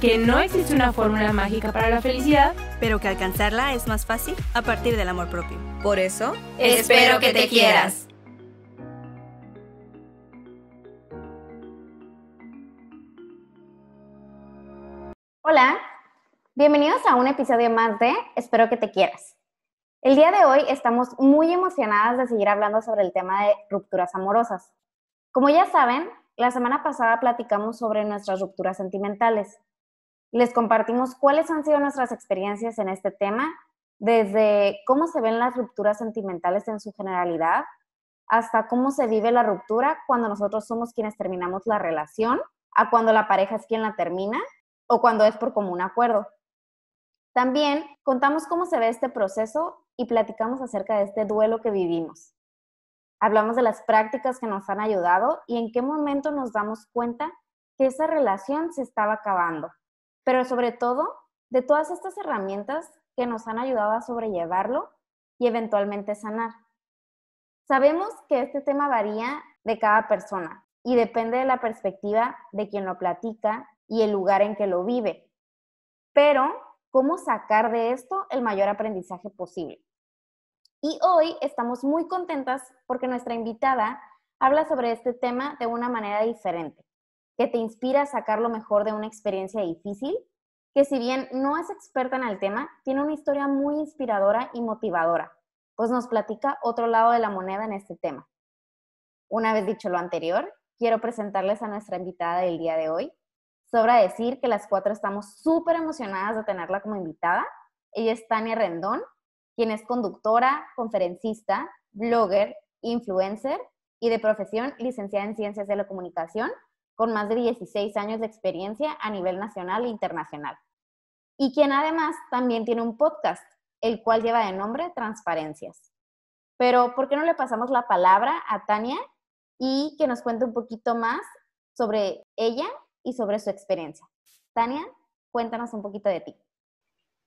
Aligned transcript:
que 0.00 0.18
no 0.18 0.38
existe 0.40 0.74
una 0.74 0.92
fórmula 0.92 1.32
mágica 1.32 1.72
para 1.72 1.88
la 1.88 2.02
felicidad. 2.02 2.54
pero 2.80 2.98
que 2.98 3.08
alcanzarla 3.08 3.72
es 3.72 3.86
más 3.86 4.04
fácil 4.04 4.34
a 4.54 4.62
partir 4.62 4.96
del 4.96 5.08
amor 5.08 5.30
propio. 5.30 5.58
Por 5.82 5.98
eso, 5.98 6.34
Espero 6.58 7.18
que 7.18 7.32
te 7.32 7.48
quieras. 7.48 8.06
Hola, 15.42 15.78
bienvenidos 16.54 17.00
a 17.08 17.14
un 17.14 17.28
episodio 17.28 17.70
más 17.70 17.98
de 17.98 18.12
Espero 18.34 18.68
que 18.68 18.76
te 18.76 18.90
quieras. 18.90 19.36
El 20.02 20.16
día 20.16 20.30
de 20.30 20.44
hoy 20.44 20.60
estamos 20.68 21.18
muy 21.18 21.52
emocionadas 21.52 22.18
de 22.18 22.26
seguir 22.26 22.48
hablando 22.48 22.82
sobre 22.82 23.02
el 23.02 23.12
tema 23.12 23.46
de 23.46 23.54
rupturas 23.70 24.14
amorosas. 24.14 24.72
Como 25.32 25.48
ya 25.48 25.66
saben, 25.66 26.10
la 26.36 26.50
semana 26.50 26.82
pasada 26.82 27.18
platicamos 27.20 27.78
sobre 27.78 28.04
nuestras 28.04 28.40
rupturas 28.40 28.76
sentimentales. 28.76 29.58
Les 30.32 30.52
compartimos 30.52 31.14
cuáles 31.14 31.50
han 31.50 31.64
sido 31.64 31.80
nuestras 31.80 32.12
experiencias 32.12 32.78
en 32.78 32.88
este 32.88 33.10
tema, 33.10 33.54
desde 33.98 34.80
cómo 34.86 35.06
se 35.06 35.20
ven 35.20 35.38
las 35.38 35.54
rupturas 35.54 35.98
sentimentales 35.98 36.68
en 36.68 36.80
su 36.80 36.92
generalidad, 36.92 37.64
hasta 38.28 38.66
cómo 38.66 38.90
se 38.90 39.06
vive 39.06 39.30
la 39.30 39.42
ruptura 39.42 39.98
cuando 40.06 40.28
nosotros 40.28 40.66
somos 40.66 40.92
quienes 40.92 41.16
terminamos 41.16 41.62
la 41.66 41.78
relación, 41.78 42.40
a 42.74 42.90
cuando 42.90 43.12
la 43.12 43.28
pareja 43.28 43.56
es 43.56 43.66
quien 43.66 43.82
la 43.82 43.96
termina 43.96 44.38
o 44.86 45.00
cuando 45.00 45.24
es 45.24 45.36
por 45.36 45.54
común 45.54 45.80
acuerdo. 45.80 46.26
También 47.34 47.84
contamos 48.02 48.46
cómo 48.46 48.66
se 48.66 48.78
ve 48.78 48.88
este 48.88 49.08
proceso 49.08 49.84
y 49.96 50.06
platicamos 50.06 50.60
acerca 50.60 50.98
de 50.98 51.04
este 51.04 51.24
duelo 51.24 51.60
que 51.60 51.70
vivimos. 51.70 52.34
Hablamos 53.20 53.56
de 53.56 53.62
las 53.62 53.82
prácticas 53.82 54.38
que 54.38 54.46
nos 54.46 54.68
han 54.68 54.80
ayudado 54.80 55.40
y 55.46 55.58
en 55.58 55.72
qué 55.72 55.80
momento 55.80 56.30
nos 56.30 56.52
damos 56.52 56.86
cuenta 56.92 57.32
que 57.78 57.86
esa 57.86 58.06
relación 58.06 58.72
se 58.72 58.82
estaba 58.82 59.14
acabando. 59.14 59.70
Pero 60.26 60.44
sobre 60.44 60.72
todo, 60.72 61.08
de 61.50 61.62
todas 61.62 61.92
estas 61.92 62.18
herramientas 62.18 62.90
que 63.16 63.26
nos 63.26 63.46
han 63.46 63.60
ayudado 63.60 63.92
a 63.92 64.02
sobrellevarlo 64.02 64.90
y 65.38 65.46
eventualmente 65.46 66.16
sanar. 66.16 66.50
Sabemos 67.68 68.08
que 68.28 68.42
este 68.42 68.60
tema 68.60 68.88
varía 68.88 69.40
de 69.62 69.78
cada 69.78 70.08
persona 70.08 70.66
y 70.82 70.96
depende 70.96 71.38
de 71.38 71.44
la 71.44 71.60
perspectiva 71.60 72.36
de 72.50 72.68
quien 72.68 72.84
lo 72.84 72.98
platica 72.98 73.70
y 73.86 74.02
el 74.02 74.10
lugar 74.10 74.42
en 74.42 74.56
que 74.56 74.66
lo 74.66 74.84
vive. 74.84 75.30
Pero, 76.12 76.48
¿cómo 76.90 77.18
sacar 77.18 77.70
de 77.70 77.92
esto 77.92 78.26
el 78.30 78.42
mayor 78.42 78.68
aprendizaje 78.68 79.30
posible? 79.30 79.80
Y 80.82 80.98
hoy 81.02 81.36
estamos 81.40 81.84
muy 81.84 82.08
contentas 82.08 82.62
porque 82.86 83.06
nuestra 83.06 83.34
invitada 83.34 84.02
habla 84.40 84.66
sobre 84.66 84.90
este 84.90 85.12
tema 85.12 85.56
de 85.60 85.66
una 85.66 85.88
manera 85.88 86.22
diferente, 86.22 86.84
que 87.36 87.46
te 87.46 87.58
inspira 87.58 88.02
a 88.02 88.06
sacar 88.06 88.40
lo 88.40 88.48
mejor 88.48 88.84
de 88.84 88.92
una 88.92 89.06
experiencia 89.06 89.62
difícil, 89.62 90.16
que 90.74 90.84
si 90.84 90.98
bien 90.98 91.28
no 91.32 91.56
es 91.56 91.70
experta 91.70 92.16
en 92.16 92.24
el 92.24 92.38
tema, 92.38 92.68
tiene 92.84 93.02
una 93.02 93.14
historia 93.14 93.48
muy 93.48 93.80
inspiradora 93.80 94.50
y 94.52 94.60
motivadora, 94.60 95.32
pues 95.74 95.90
nos 95.90 96.06
platica 96.06 96.58
otro 96.62 96.86
lado 96.86 97.12
de 97.12 97.18
la 97.18 97.30
moneda 97.30 97.64
en 97.64 97.72
este 97.72 97.96
tema. 97.96 98.28
Una 99.28 99.52
vez 99.52 99.66
dicho 99.66 99.88
lo 99.88 99.98
anterior, 99.98 100.52
quiero 100.78 101.00
presentarles 101.00 101.62
a 101.62 101.68
nuestra 101.68 101.96
invitada 101.96 102.40
del 102.40 102.58
día 102.58 102.76
de 102.76 102.90
hoy. 102.90 103.12
Sobra 103.70 103.96
decir 103.96 104.40
que 104.40 104.48
las 104.48 104.68
cuatro 104.68 104.92
estamos 104.92 105.38
súper 105.38 105.76
emocionadas 105.76 106.36
de 106.36 106.44
tenerla 106.44 106.80
como 106.80 106.96
invitada. 106.96 107.44
Ella 107.92 108.12
es 108.12 108.28
Tania 108.28 108.54
Rendón, 108.54 109.02
quien 109.56 109.70
es 109.70 109.84
conductora, 109.84 110.66
conferencista, 110.76 111.68
blogger, 111.92 112.54
influencer 112.82 113.58
y 113.98 114.10
de 114.10 114.18
profesión 114.18 114.74
licenciada 114.78 115.24
en 115.24 115.36
Ciencias 115.36 115.66
de 115.66 115.76
la 115.76 115.88
Comunicación, 115.88 116.50
con 116.96 117.12
más 117.12 117.28
de 117.28 117.36
16 117.36 117.96
años 117.96 118.20
de 118.20 118.26
experiencia 118.26 118.96
a 119.00 119.10
nivel 119.10 119.38
nacional 119.38 119.84
e 119.84 119.88
internacional. 119.88 120.58
Y 121.38 121.54
quien 121.54 121.72
además 121.72 122.16
también 122.30 122.64
tiene 122.64 122.82
un 122.82 122.96
podcast, 122.96 123.44
el 123.82 124.02
cual 124.02 124.22
lleva 124.22 124.46
de 124.46 124.52
nombre 124.52 124.90
Transparencias. 124.94 125.92
Pero, 126.56 126.94
¿por 126.94 127.08
qué 127.08 127.16
no 127.16 127.24
le 127.24 127.34
pasamos 127.34 127.70
la 127.70 127.86
palabra 127.86 128.42
a 128.48 128.64
Tania 128.64 128.96
y 129.58 129.94
que 129.98 130.06
nos 130.06 130.22
cuente 130.22 130.46
un 130.46 130.54
poquito 130.54 130.94
más 130.94 131.20
sobre 131.76 132.26
ella 132.36 132.66
y 133.02 133.12
sobre 133.12 133.38
su 133.38 133.50
experiencia? 133.50 134.08
Tania, 134.54 134.82
cuéntanos 135.30 135.74
un 135.74 135.82
poquito 135.82 136.08
de 136.08 136.22
ti. 136.22 136.45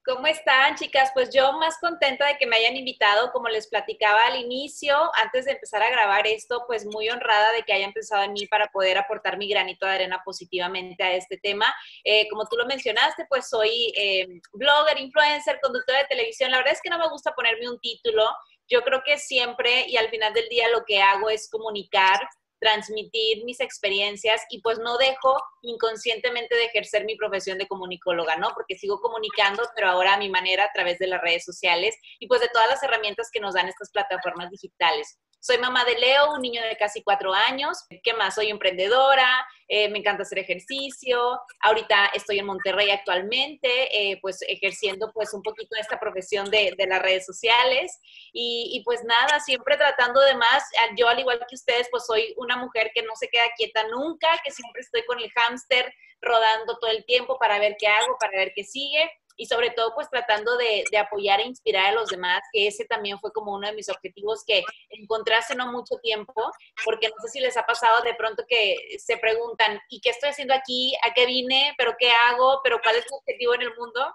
¿Cómo 0.06 0.28
están, 0.28 0.76
chicas? 0.76 1.12
Pues 1.14 1.30
yo 1.34 1.52
más 1.60 1.78
contenta 1.78 2.26
de 2.26 2.38
que 2.38 2.48
me 2.48 2.56
hayan 2.56 2.78
invitado, 2.78 3.32
como 3.34 3.50
les 3.50 3.68
platicaba 3.68 4.28
al 4.28 4.40
inicio, 4.40 4.96
antes 5.18 5.44
de 5.44 5.52
empezar 5.52 5.84
a 5.84 5.90
grabar 5.90 6.26
esto, 6.26 6.64
pues 6.68 6.86
muy 6.86 7.10
honrada 7.10 7.52
de 7.52 7.64
que 7.64 7.74
hayan 7.74 7.92
pensado 7.92 8.24
en 8.24 8.32
mí 8.32 8.48
para 8.48 8.68
poder 8.68 8.98
aportar 8.98 9.38
mi 9.38 9.50
granito 9.50 9.86
de 9.86 9.92
arena 9.92 10.22
positivamente 10.24 11.04
a 11.04 11.14
este 11.14 11.38
tema. 11.38 11.66
Eh, 12.06 12.30
como 12.30 12.46
tú 12.48 12.56
lo 12.56 12.66
mencionaste, 12.66 13.26
pues 13.30 13.50
soy 13.50 13.92
eh, 13.96 14.26
blogger, 14.54 15.00
influencer, 15.00 15.60
conductora 15.62 16.00
de 16.00 16.06
televisión. 16.06 16.50
La 16.50 16.58
verdad 16.58 16.74
es 16.74 16.82
que 16.82 16.90
no 16.90 16.98
me 16.98 17.10
gusta 17.10 17.34
ponerme 17.34 17.70
un 17.70 17.80
título. 17.80 18.26
Yo 18.70 18.82
creo 18.84 19.04
que 19.06 19.18
siempre 19.18 19.86
y 19.88 19.98
al 19.98 20.10
final 20.10 20.34
del 20.34 20.48
día 20.48 20.70
lo 20.70 20.86
que 20.86 21.02
hago 21.02 21.30
es 21.30 21.50
comunicar 21.50 22.20
transmitir 22.60 23.44
mis 23.46 23.60
experiencias 23.60 24.42
y 24.50 24.62
pues 24.62 24.80
no 24.80 24.98
dejo 24.98 25.42
inconscientemente 25.62 26.56
de 26.56 26.66
ejercer 26.66 27.06
mi 27.06 27.16
profesión 27.16 27.58
de 27.58 27.68
comunicóloga, 27.68 28.36
¿no? 28.38 28.50
Porque 28.54 28.78
sigo 28.78 29.00
comunicando, 29.00 29.64
pero 29.76 29.90
ahora 29.90 30.16
a 30.16 30.20
mi 30.20 30.30
manera 30.30 30.66
a 30.66 30.72
través 30.74 31.00
de 31.00 31.08
las 31.08 31.22
redes 31.22 31.46
sociales 31.46 31.96
y 32.20 32.28
pues 32.28 32.42
de 32.42 32.50
todas 32.50 32.70
las 32.70 32.84
herramientas 32.84 33.30
que 33.32 33.40
nos 33.40 33.54
dan 33.54 33.68
estas 33.68 33.92
plataformas 33.92 34.50
digitales. 34.50 35.20
Soy 35.42 35.58
mamá 35.58 35.86
de 35.86 35.98
Leo, 35.98 36.34
un 36.34 36.42
niño 36.42 36.62
de 36.62 36.76
casi 36.76 37.02
cuatro 37.02 37.34
años. 37.34 37.86
¿Qué 38.04 38.14
más? 38.14 38.36
Soy 38.36 38.50
emprendedora, 38.50 39.48
eh, 39.70 39.88
me 39.88 40.00
encanta 40.00 40.24
hacer 40.24 40.40
ejercicio. 40.40 41.40
Ahorita 41.62 42.08
estoy 42.14 42.40
en 42.40 42.46
Monterrey 42.46 42.90
actualmente, 42.90 43.70
eh, 43.98 44.20
pues 44.22 44.42
ejerciendo 44.48 45.12
pues 45.14 45.34
un 45.34 45.42
poquito 45.42 45.78
esta 45.78 45.98
profesión 45.98 46.52
de, 46.52 46.74
de 46.78 46.88
las 46.88 47.02
redes 47.02 47.26
sociales. 47.26 48.00
Y, 48.34 48.72
y, 48.74 48.84
pues 48.84 49.02
nada, 49.06 49.40
siempre 49.40 49.78
tratando 49.78 50.20
de 50.20 50.36
más. 50.36 50.64
Yo 50.98 51.08
al 51.08 51.20
igual 51.20 51.40
que 51.48 51.56
ustedes, 51.56 51.88
pues 51.90 52.06
soy 52.06 52.34
una 52.38 52.58
mujer 52.58 52.92
que 52.94 53.04
no 53.04 53.16
se 53.16 53.30
queda 53.30 53.44
quieta 53.56 53.88
nunca, 53.88 54.28
que 54.44 54.52
siempre 54.52 54.82
estoy 54.82 55.06
con 55.06 55.20
el 55.20 55.32
hámster 55.32 55.94
rodando 56.22 56.78
todo 56.80 56.92
el 56.92 57.06
tiempo 57.06 57.38
para 57.40 57.60
ver 57.60 57.78
qué 57.80 57.88
hago, 57.88 58.18
para 58.20 58.38
ver 58.38 58.52
qué 58.54 58.66
sigue 58.66 59.10
y 59.40 59.46
sobre 59.46 59.70
todo 59.72 59.96
pues 59.96 60.10
tratando 60.10 60.58
de, 60.58 60.84
apoyar 61.00 61.40
e 61.40 61.46
inspirar 61.46 61.86
a 61.86 61.92
los 61.94 62.10
demás, 62.10 62.42
que 62.52 62.68
ese 62.68 62.84
también 62.84 63.18
fue 63.20 63.32
como 63.32 63.56
uno 63.56 63.68
de 63.68 63.74
mis 63.74 63.88
objetivos 63.88 64.44
que 64.46 64.64
encontré 64.90 65.36
hace 65.36 65.56
no 65.56 65.72
mucho 65.72 65.96
tiempo, 66.04 66.52
porque 66.84 67.08
no 67.08 67.16
sé 67.22 67.30
si 67.30 67.40
les 67.40 67.56
ha 67.56 67.64
pasado 67.64 68.04
de 68.04 68.14
pronto 68.16 68.44
que 68.48 68.76
se 69.00 69.18
preguntan, 69.18 69.80
¿y 69.90 70.02
qué 70.02 70.10
estoy 70.10 70.32
haciendo 70.32 70.54
aquí? 70.54 70.94
¿A 71.04 71.14
qué 71.14 71.26
vine? 71.26 71.74
¿Pero 71.78 71.96
qué 71.98 72.12
hago? 72.12 72.60
¿Pero 72.66 72.82
cuál 72.84 72.98
es 72.98 73.06
mi 73.10 73.18
objetivo 73.18 73.56
en 73.56 73.62
el 73.62 73.76
mundo? 73.78 74.14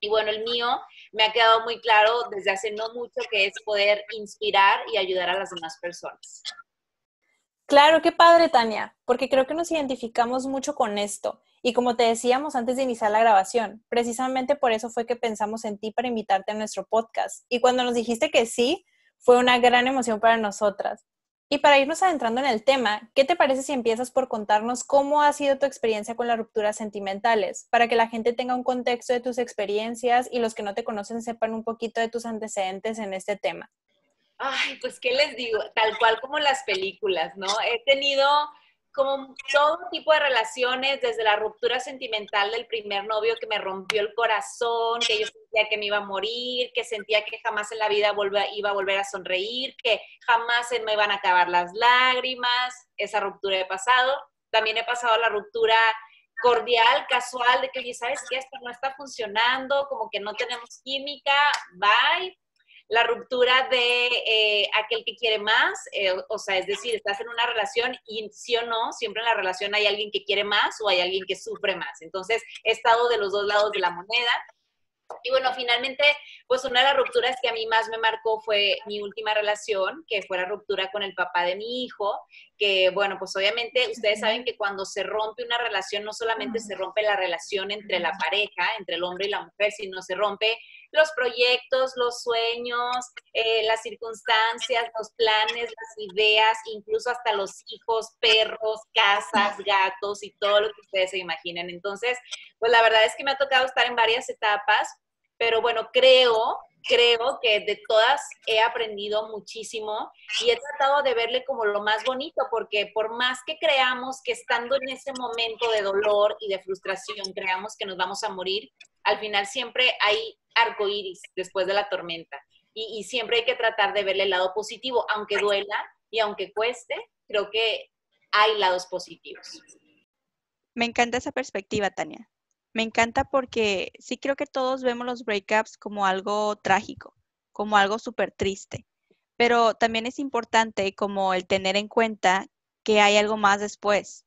Y 0.00 0.08
bueno, 0.08 0.30
el 0.30 0.42
mío 0.42 0.68
me 1.12 1.22
ha 1.22 1.32
quedado 1.32 1.62
muy 1.62 1.80
claro 1.80 2.24
desde 2.30 2.50
hace 2.50 2.72
no 2.72 2.92
mucho 2.94 3.20
que 3.30 3.46
es 3.46 3.54
poder 3.64 4.04
inspirar 4.10 4.80
y 4.92 4.96
ayudar 4.96 5.30
a 5.30 5.38
las 5.38 5.50
demás 5.50 5.78
personas. 5.80 6.42
Claro, 7.66 8.02
qué 8.02 8.10
padre, 8.10 8.48
Tania, 8.48 8.96
porque 9.04 9.28
creo 9.28 9.46
que 9.46 9.54
nos 9.54 9.70
identificamos 9.70 10.46
mucho 10.46 10.74
con 10.74 10.98
esto. 10.98 11.42
Y 11.62 11.72
como 11.72 11.96
te 11.96 12.04
decíamos 12.04 12.54
antes 12.54 12.76
de 12.76 12.82
iniciar 12.82 13.10
la 13.10 13.20
grabación, 13.20 13.84
precisamente 13.88 14.56
por 14.56 14.72
eso 14.72 14.90
fue 14.90 15.06
que 15.06 15.16
pensamos 15.16 15.64
en 15.64 15.78
ti 15.78 15.90
para 15.90 16.08
invitarte 16.08 16.52
a 16.52 16.54
nuestro 16.54 16.86
podcast. 16.86 17.44
Y 17.48 17.60
cuando 17.60 17.82
nos 17.82 17.94
dijiste 17.94 18.30
que 18.30 18.46
sí, 18.46 18.84
fue 19.18 19.38
una 19.38 19.58
gran 19.58 19.86
emoción 19.86 20.20
para 20.20 20.36
nosotras. 20.36 21.04
Y 21.50 21.58
para 21.58 21.78
irnos 21.78 22.02
adentrando 22.02 22.42
en 22.42 22.46
el 22.46 22.62
tema, 22.62 23.10
¿qué 23.14 23.24
te 23.24 23.34
parece 23.34 23.62
si 23.62 23.72
empiezas 23.72 24.10
por 24.10 24.28
contarnos 24.28 24.84
cómo 24.84 25.22
ha 25.22 25.32
sido 25.32 25.58
tu 25.58 25.64
experiencia 25.64 26.14
con 26.14 26.26
las 26.26 26.36
rupturas 26.36 26.76
sentimentales? 26.76 27.68
Para 27.70 27.88
que 27.88 27.96
la 27.96 28.08
gente 28.08 28.34
tenga 28.34 28.54
un 28.54 28.62
contexto 28.62 29.14
de 29.14 29.20
tus 29.20 29.38
experiencias 29.38 30.28
y 30.30 30.40
los 30.40 30.54
que 30.54 30.62
no 30.62 30.74
te 30.74 30.84
conocen 30.84 31.22
sepan 31.22 31.54
un 31.54 31.64
poquito 31.64 32.02
de 32.02 32.10
tus 32.10 32.26
antecedentes 32.26 32.98
en 32.98 33.14
este 33.14 33.36
tema. 33.36 33.70
Ay, 34.36 34.78
pues, 34.82 35.00
¿qué 35.00 35.12
les 35.12 35.36
digo? 35.36 35.58
Tal 35.74 35.98
cual 35.98 36.20
como 36.20 36.38
las 36.38 36.62
películas, 36.64 37.32
¿no? 37.36 37.48
He 37.64 37.82
tenido 37.84 38.28
como 38.98 39.32
todo 39.52 39.78
tipo 39.92 40.12
de 40.12 40.18
relaciones, 40.18 41.00
desde 41.00 41.22
la 41.22 41.36
ruptura 41.36 41.78
sentimental 41.78 42.50
del 42.50 42.66
primer 42.66 43.04
novio 43.04 43.36
que 43.40 43.46
me 43.46 43.58
rompió 43.58 44.00
el 44.00 44.12
corazón, 44.12 44.98
que 45.06 45.20
yo 45.20 45.26
sentía 45.26 45.68
que 45.70 45.78
me 45.78 45.86
iba 45.86 45.98
a 45.98 46.04
morir, 46.04 46.72
que 46.74 46.82
sentía 46.82 47.24
que 47.24 47.38
jamás 47.38 47.70
en 47.70 47.78
la 47.78 47.88
vida 47.88 48.12
iba 48.54 48.70
a 48.70 48.72
volver 48.72 48.98
a 48.98 49.04
sonreír, 49.04 49.76
que 49.80 50.00
jamás 50.26 50.68
se 50.68 50.80
me 50.80 50.94
iban 50.94 51.12
a 51.12 51.14
acabar 51.14 51.48
las 51.48 51.72
lágrimas, 51.74 52.88
esa 52.96 53.20
ruptura 53.20 53.60
he 53.60 53.66
pasado. 53.66 54.20
También 54.50 54.76
he 54.76 54.84
pasado 54.84 55.16
la 55.18 55.28
ruptura 55.28 55.76
cordial, 56.42 57.06
casual, 57.08 57.60
de 57.60 57.68
que, 57.68 57.78
oye, 57.78 57.94
¿sabes 57.94 58.20
qué? 58.28 58.38
Esto 58.38 58.58
no 58.62 58.70
está 58.72 58.96
funcionando, 58.96 59.86
como 59.88 60.10
que 60.10 60.18
no 60.18 60.34
tenemos 60.34 60.80
química, 60.82 61.52
bye. 61.74 62.36
La 62.88 63.04
ruptura 63.04 63.68
de 63.70 64.06
eh, 64.06 64.70
aquel 64.82 65.04
que 65.04 65.14
quiere 65.14 65.38
más, 65.38 65.78
eh, 65.92 66.14
o 66.28 66.38
sea, 66.38 66.56
es 66.56 66.66
decir, 66.66 66.94
estás 66.94 67.20
en 67.20 67.28
una 67.28 67.46
relación 67.46 67.94
y 68.06 68.28
sí 68.32 68.56
o 68.56 68.66
no, 68.66 68.92
siempre 68.92 69.20
en 69.20 69.26
la 69.26 69.34
relación 69.34 69.74
hay 69.74 69.86
alguien 69.86 70.10
que 70.10 70.24
quiere 70.24 70.44
más 70.44 70.80
o 70.80 70.88
hay 70.88 71.00
alguien 71.00 71.24
que 71.26 71.36
sufre 71.36 71.76
más. 71.76 72.00
Entonces, 72.00 72.42
he 72.64 72.72
estado 72.72 73.08
de 73.08 73.18
los 73.18 73.32
dos 73.32 73.44
lados 73.44 73.72
de 73.72 73.80
la 73.80 73.90
moneda 73.90 74.30
y 75.22 75.30
bueno, 75.30 75.52
finalmente, 75.54 76.04
pues 76.46 76.64
una 76.64 76.80
de 76.80 76.86
las 76.86 76.96
rupturas 76.96 77.36
que 77.42 77.48
a 77.48 77.52
mí 77.52 77.66
más 77.66 77.88
me 77.88 77.98
marcó 77.98 78.40
fue 78.40 78.78
mi 78.86 79.00
última 79.00 79.34
relación, 79.34 80.04
que 80.06 80.22
fue 80.22 80.36
la 80.36 80.44
ruptura 80.44 80.90
con 80.90 81.02
el 81.02 81.14
papá 81.14 81.44
de 81.44 81.56
mi 81.56 81.84
hijo, 81.84 82.18
que 82.56 82.90
bueno, 82.90 83.16
pues 83.18 83.34
obviamente 83.36 83.88
ustedes 83.90 84.20
saben 84.20 84.44
que 84.44 84.56
cuando 84.56 84.84
se 84.84 85.02
rompe 85.02 85.44
una 85.44 85.58
relación, 85.58 86.04
no 86.04 86.12
solamente 86.12 86.60
se 86.60 86.74
rompe 86.74 87.02
la 87.02 87.16
relación 87.16 87.70
entre 87.70 87.98
la 88.00 88.12
pareja, 88.12 88.76
entre 88.78 88.96
el 88.96 89.02
hombre 89.02 89.26
y 89.26 89.30
la 89.30 89.42
mujer, 89.42 89.72
sino 89.72 90.02
se 90.02 90.14
rompe 90.14 90.58
los 90.90 91.10
proyectos, 91.12 91.92
los 91.96 92.22
sueños, 92.22 92.96
eh, 93.32 93.62
las 93.64 93.82
circunstancias, 93.82 94.90
los 94.98 95.10
planes, 95.12 95.70
las 95.70 96.12
ideas, 96.12 96.58
incluso 96.72 97.10
hasta 97.10 97.32
los 97.34 97.62
hijos, 97.68 98.08
perros, 98.20 98.80
casas, 98.94 99.56
gatos 99.58 100.22
y 100.22 100.30
todo 100.38 100.60
lo 100.60 100.68
que 100.68 100.80
ustedes 100.80 101.10
se 101.10 101.18
imaginen. 101.18 101.70
Entonces, 101.70 102.18
pues 102.58 102.72
la 102.72 102.82
verdad 102.82 103.04
es 103.04 103.14
que 103.16 103.24
me 103.24 103.32
ha 103.32 103.36
tocado 103.36 103.66
estar 103.66 103.86
en 103.86 103.96
varias 103.96 104.28
etapas, 104.28 104.88
pero 105.36 105.60
bueno, 105.60 105.90
creo, 105.92 106.58
creo 106.86 107.38
que 107.40 107.60
de 107.60 107.80
todas 107.88 108.20
he 108.46 108.60
aprendido 108.60 109.28
muchísimo 109.28 110.10
y 110.44 110.50
he 110.50 110.56
tratado 110.56 111.02
de 111.02 111.14
verle 111.14 111.44
como 111.44 111.64
lo 111.64 111.82
más 111.82 112.04
bonito, 112.04 112.42
porque 112.50 112.90
por 112.94 113.16
más 113.16 113.38
que 113.46 113.58
creamos 113.58 114.20
que 114.22 114.32
estando 114.32 114.76
en 114.76 114.88
ese 114.90 115.12
momento 115.18 115.70
de 115.70 115.82
dolor 115.82 116.36
y 116.40 116.48
de 116.48 116.62
frustración, 116.62 117.32
creamos 117.34 117.76
que 117.78 117.86
nos 117.86 117.96
vamos 117.96 118.22
a 118.24 118.30
morir, 118.30 118.70
al 119.04 119.18
final 119.18 119.46
siempre 119.46 119.92
hay 120.00 120.38
arco 120.54 120.88
iris 120.88 121.20
después 121.34 121.66
de 121.66 121.74
la 121.74 121.88
tormenta. 121.88 122.38
Y, 122.74 122.98
y, 122.98 123.04
siempre 123.04 123.38
hay 123.38 123.44
que 123.44 123.56
tratar 123.56 123.92
de 123.92 124.04
verle 124.04 124.24
el 124.24 124.30
lado 124.30 124.52
positivo, 124.54 125.04
aunque 125.10 125.38
duela 125.38 125.74
y 126.10 126.20
aunque 126.20 126.52
cueste, 126.52 126.94
creo 127.26 127.50
que 127.50 127.90
hay 128.30 128.56
lados 128.58 128.86
positivos. 128.86 129.60
Me 130.74 130.84
encanta 130.84 131.18
esa 131.18 131.32
perspectiva, 131.32 131.90
Tania. 131.90 132.30
Me 132.78 132.84
encanta 132.84 133.24
porque 133.24 133.90
sí 133.98 134.18
creo 134.18 134.36
que 134.36 134.46
todos 134.46 134.84
vemos 134.84 135.04
los 135.04 135.24
breakups 135.24 135.76
como 135.76 136.06
algo 136.06 136.54
trágico, 136.54 137.12
como 137.50 137.76
algo 137.76 137.98
súper 137.98 138.30
triste, 138.30 138.86
pero 139.36 139.74
también 139.74 140.06
es 140.06 140.20
importante 140.20 140.94
como 140.94 141.34
el 141.34 141.44
tener 141.44 141.76
en 141.76 141.88
cuenta 141.88 142.46
que 142.84 143.00
hay 143.00 143.16
algo 143.16 143.36
más 143.36 143.58
después. 143.58 144.26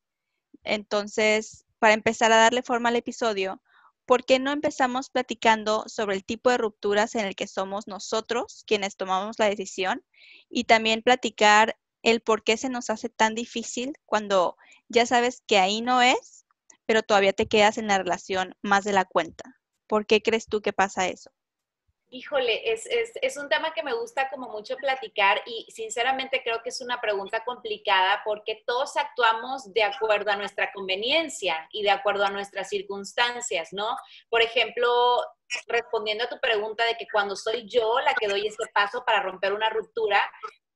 Entonces, 0.64 1.64
para 1.78 1.94
empezar 1.94 2.30
a 2.30 2.36
darle 2.36 2.62
forma 2.62 2.90
al 2.90 2.96
episodio, 2.96 3.62
¿por 4.04 4.26
qué 4.26 4.38
no 4.38 4.52
empezamos 4.52 5.08
platicando 5.08 5.84
sobre 5.86 6.14
el 6.16 6.22
tipo 6.22 6.50
de 6.50 6.58
rupturas 6.58 7.14
en 7.14 7.24
el 7.24 7.34
que 7.34 7.46
somos 7.46 7.88
nosotros 7.88 8.64
quienes 8.66 8.96
tomamos 8.96 9.38
la 9.38 9.48
decisión 9.48 10.04
y 10.50 10.64
también 10.64 11.00
platicar 11.00 11.78
el 12.02 12.20
por 12.20 12.44
qué 12.44 12.58
se 12.58 12.68
nos 12.68 12.90
hace 12.90 13.08
tan 13.08 13.34
difícil 13.34 13.94
cuando 14.04 14.58
ya 14.88 15.06
sabes 15.06 15.42
que 15.46 15.56
ahí 15.56 15.80
no 15.80 16.02
es, 16.02 16.41
pero 16.86 17.02
todavía 17.02 17.32
te 17.32 17.46
quedas 17.46 17.78
en 17.78 17.86
la 17.86 17.98
relación 17.98 18.54
más 18.62 18.84
de 18.84 18.92
la 18.92 19.04
cuenta? 19.04 19.60
¿Por 19.86 20.06
qué 20.06 20.22
crees 20.22 20.46
tú 20.46 20.62
que 20.62 20.72
pasa 20.72 21.08
eso? 21.08 21.30
Híjole, 22.14 22.70
es, 22.70 22.84
es, 22.84 23.12
es, 23.22 23.38
un 23.38 23.48
tema 23.48 23.72
que 23.72 23.82
me 23.82 23.94
gusta 23.94 24.28
como 24.28 24.50
mucho 24.50 24.76
platicar 24.76 25.40
y 25.46 25.66
sinceramente 25.70 26.42
creo 26.44 26.62
que 26.62 26.68
es 26.68 26.82
una 26.82 27.00
pregunta 27.00 27.42
complicada 27.42 28.20
porque 28.22 28.62
todos 28.66 28.98
actuamos 28.98 29.72
de 29.72 29.82
acuerdo 29.82 30.30
a 30.30 30.36
nuestra 30.36 30.70
conveniencia 30.72 31.66
y 31.72 31.82
de 31.82 31.90
acuerdo 31.90 32.26
a 32.26 32.30
nuestras 32.30 32.68
circunstancias, 32.68 33.70
¿no? 33.72 33.96
Por 34.28 34.42
ejemplo, 34.42 35.22
respondiendo 35.66 36.24
a 36.24 36.28
tu 36.28 36.38
pregunta 36.38 36.84
de 36.84 36.96
que 36.96 37.06
cuando 37.10 37.34
soy 37.34 37.66
yo 37.66 37.98
la 38.00 38.12
que 38.12 38.28
doy 38.28 38.46
ese 38.46 38.66
paso 38.74 39.06
para 39.06 39.22
romper 39.22 39.54
una 39.54 39.70
ruptura, 39.70 40.20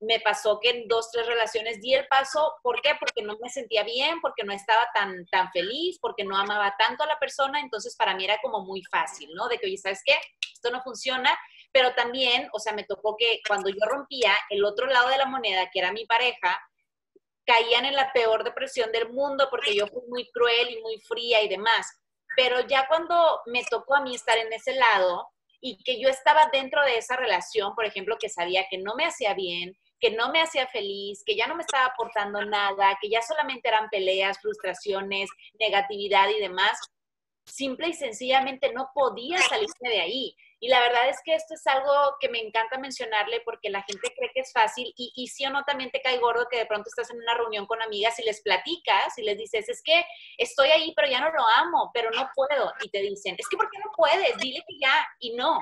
me 0.01 0.21
pasó 0.21 0.61
que 0.61 0.71
en 0.71 0.89
dos, 0.89 1.11
tres 1.11 1.27
relaciones 1.27 1.81
di 1.81 1.95
el 1.95 2.07
paso, 2.07 2.55
¿por 2.63 2.81
qué? 2.83 2.95
Porque 3.01 3.23
no 3.23 3.37
me 3.41 3.49
sentía 3.49 3.83
bien, 3.83 4.21
porque 4.21 4.45
no 4.45 4.53
estaba 4.53 4.89
tan, 4.95 5.27
tan 5.27 5.51
feliz, 5.53 5.99
porque 6.01 6.25
no 6.25 6.37
amaba 6.37 6.75
tanto 6.79 7.05
a 7.05 7.07
la 7.07 7.19
persona, 7.19 7.61
entonces 7.61 7.97
para 7.97 8.15
mí 8.15 8.25
era 8.25 8.39
como 8.43 8.65
muy 8.65 8.83
fácil, 8.85 9.31
¿no? 9.35 9.49
De 9.49 9.59
que, 9.59 9.67
oye, 9.67 9.79
¿sabes 9.79 10.03
qué? 10.05 10.15
Esto 10.53 10.71
no 10.71 10.83
funciona, 10.83 11.37
pero 11.73 11.95
también, 11.95 12.49
o 12.53 12.59
sea, 12.59 12.75
me 12.75 12.85
tocó 12.85 13.17
que 13.17 13.41
cuando 13.47 13.71
yo 13.71 13.85
rompía, 13.87 14.33
el 14.51 14.65
otro 14.65 14.87
lado 14.87 15.09
de 15.09 15.19
la 15.19 15.27
moneda, 15.27 15.71
que 15.73 15.79
era 15.79 15.93
mi 15.93 16.05
pareja, 16.07 16.61
caían 17.47 17.85
en 17.85 17.95
la 17.95 18.13
peor 18.13 18.45
depresión 18.45 18.91
del 18.93 19.11
mundo 19.11 19.49
porque 19.51 19.75
yo 19.75 19.87
fui 19.87 20.03
muy 20.09 20.29
cruel 20.33 20.71
y 20.71 20.83
muy 20.83 21.01
fría 21.01 21.43
y 21.43 21.49
demás. 21.49 21.87
Pero 22.37 22.61
ya 22.67 22.87
cuando 22.89 23.41
me 23.47 23.65
tocó 23.65 23.95
a 23.95 24.03
mí 24.03 24.15
estar 24.15 24.37
en 24.37 24.53
ese 24.53 24.75
lado 24.75 25.29
y 25.61 25.83
que 25.83 26.01
yo 26.01 26.09
estaba 26.09 26.51
dentro 26.53 26.83
de 26.83 26.99
esa 26.99 27.17
relación, 27.17 27.75
por 27.75 27.87
ejemplo, 27.87 28.19
que 28.21 28.29
sabía 28.29 28.67
que 28.69 28.79
no 28.79 28.95
me 28.95 29.07
hacía 29.07 29.33
bien, 29.33 29.77
que 30.01 30.11
no 30.11 30.31
me 30.31 30.43
hacía 30.43 30.67
feliz, 30.67 31.23
que 31.25 31.37
ya 31.37 31.47
no 31.47 31.55
me 31.55 31.63
estaba 31.63 31.87
aportando 31.87 32.45
nada, 32.45 32.99
que 33.01 33.09
ya 33.09 33.23
solamente 33.23 33.69
eran 33.69 33.89
peleas, 33.91 34.41
frustraciones, 34.41 35.31
negatividad 35.59 36.29
y 36.31 36.41
demás, 36.41 36.79
simple 37.47 37.89
y 37.89 37.95
sencillamente 37.95 38.73
no 38.73 38.91
podía 38.95 39.39
salirme 39.39 39.89
de 39.89 40.01
ahí. 40.01 40.37
Y 40.59 40.69
la 40.69 40.81
verdad 40.81 41.09
es 41.09 41.19
que 41.25 41.35
esto 41.35 41.55
es 41.55 41.67
algo 41.67 42.17
que 42.19 42.29
me 42.29 42.41
encanta 42.41 42.79
mencionarle 42.79 43.43
porque 43.45 43.69
la 43.69 43.83
gente 43.83 44.13
cree 44.17 44.31
que 44.35 44.41
es 44.41 44.53
fácil 44.53 44.93
y, 44.97 45.13
y 45.15 45.29
sí 45.29 45.45
o 45.45 45.51
no 45.51 45.63
también 45.65 45.91
te 45.91 46.01
cae 46.01 46.19
gordo 46.19 46.49
que 46.51 46.59
de 46.59 46.67
pronto 46.67 46.89
estás 46.89 47.11
en 47.11 47.19
una 47.19 47.35
reunión 47.35 47.67
con 47.67 47.83
amigas 47.83 48.19
y 48.19 48.25
les 48.25 48.41
platicas 48.41 49.17
y 49.19 49.23
les 49.23 49.37
dices, 49.37 49.69
es 49.69 49.83
que 49.83 50.05
estoy 50.39 50.69
ahí 50.71 50.93
pero 50.97 51.09
ya 51.09 51.21
no 51.21 51.31
lo 51.31 51.47
amo, 51.59 51.91
pero 51.93 52.11
no 52.11 52.29
puedo. 52.35 52.73
Y 52.83 52.89
te 52.89 53.01
dicen, 53.01 53.37
es 53.39 53.49
que 53.49 53.57
¿por 53.57 53.71
qué 53.71 53.79
no 53.79 53.93
puedes? 53.95 54.37
Dile 54.39 54.63
que 54.67 54.79
ya. 54.81 55.07
Y 55.21 55.35
no, 55.35 55.61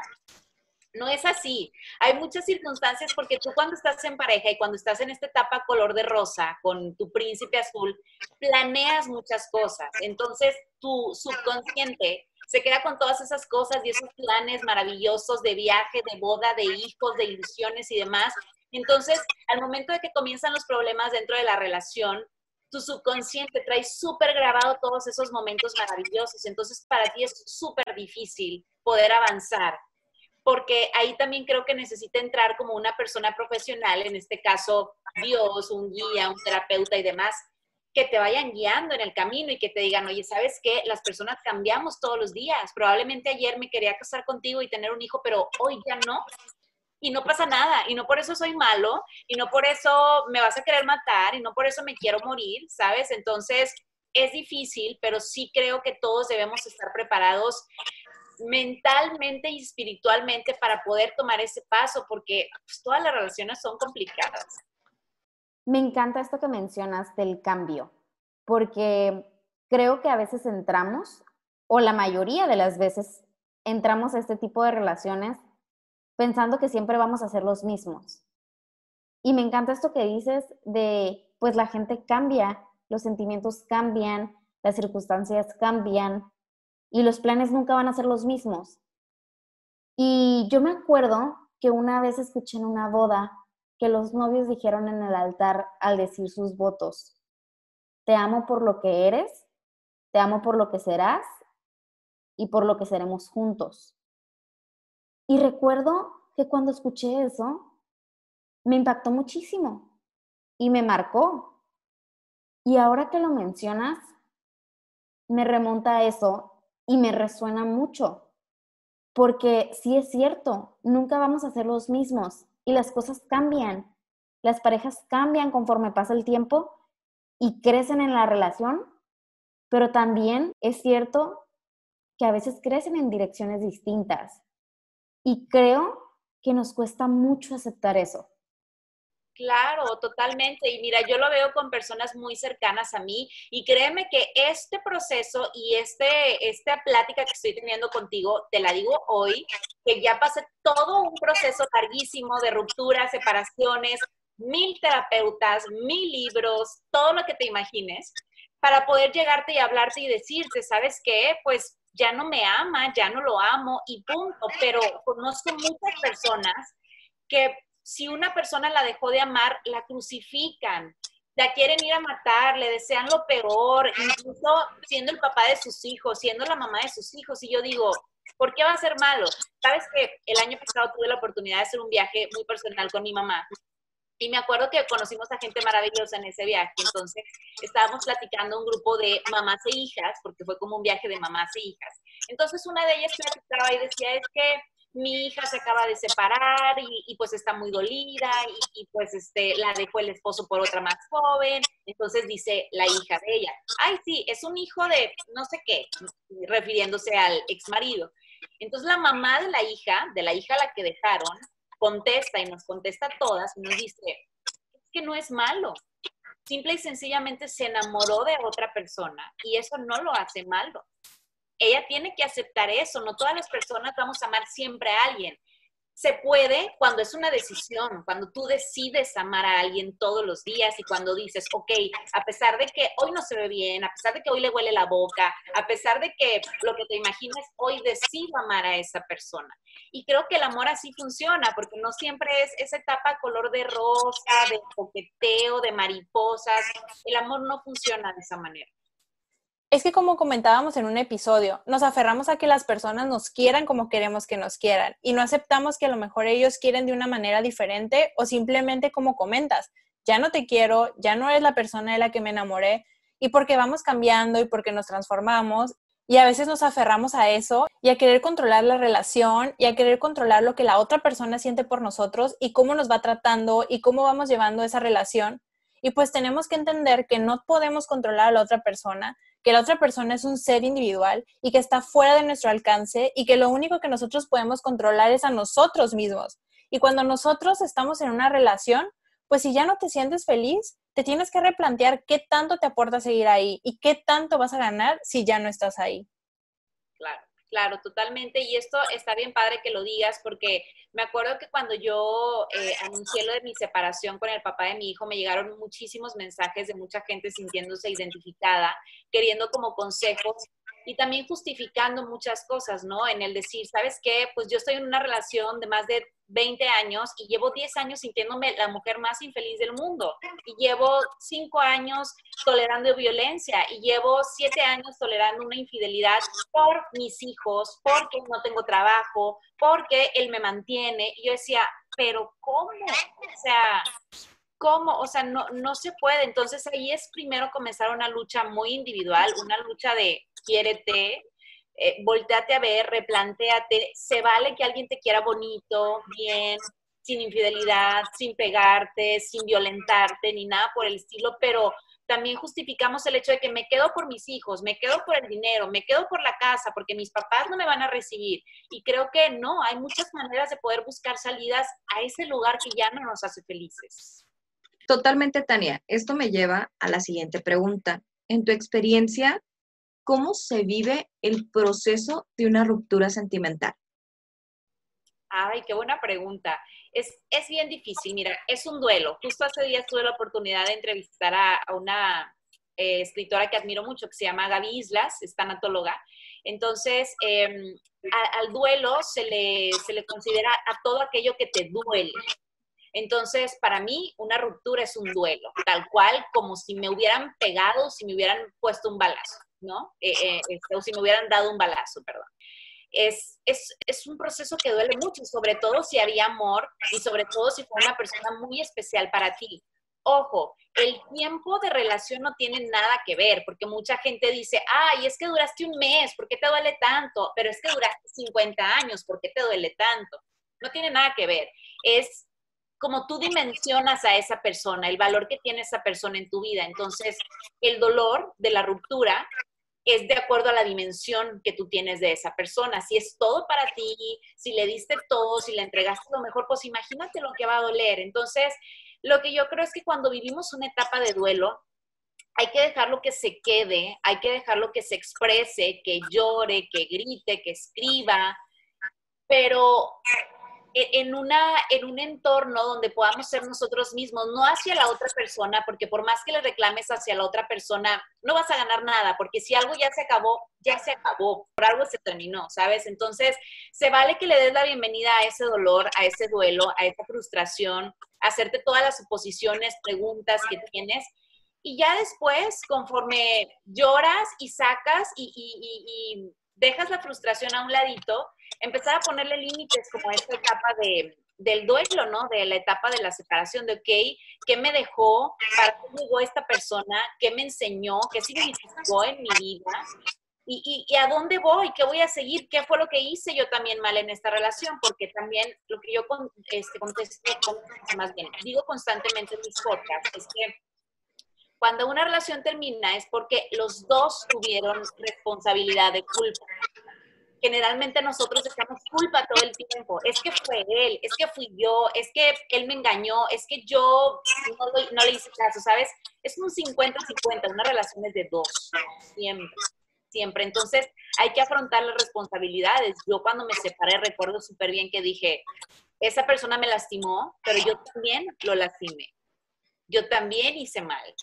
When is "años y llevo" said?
316.68-317.50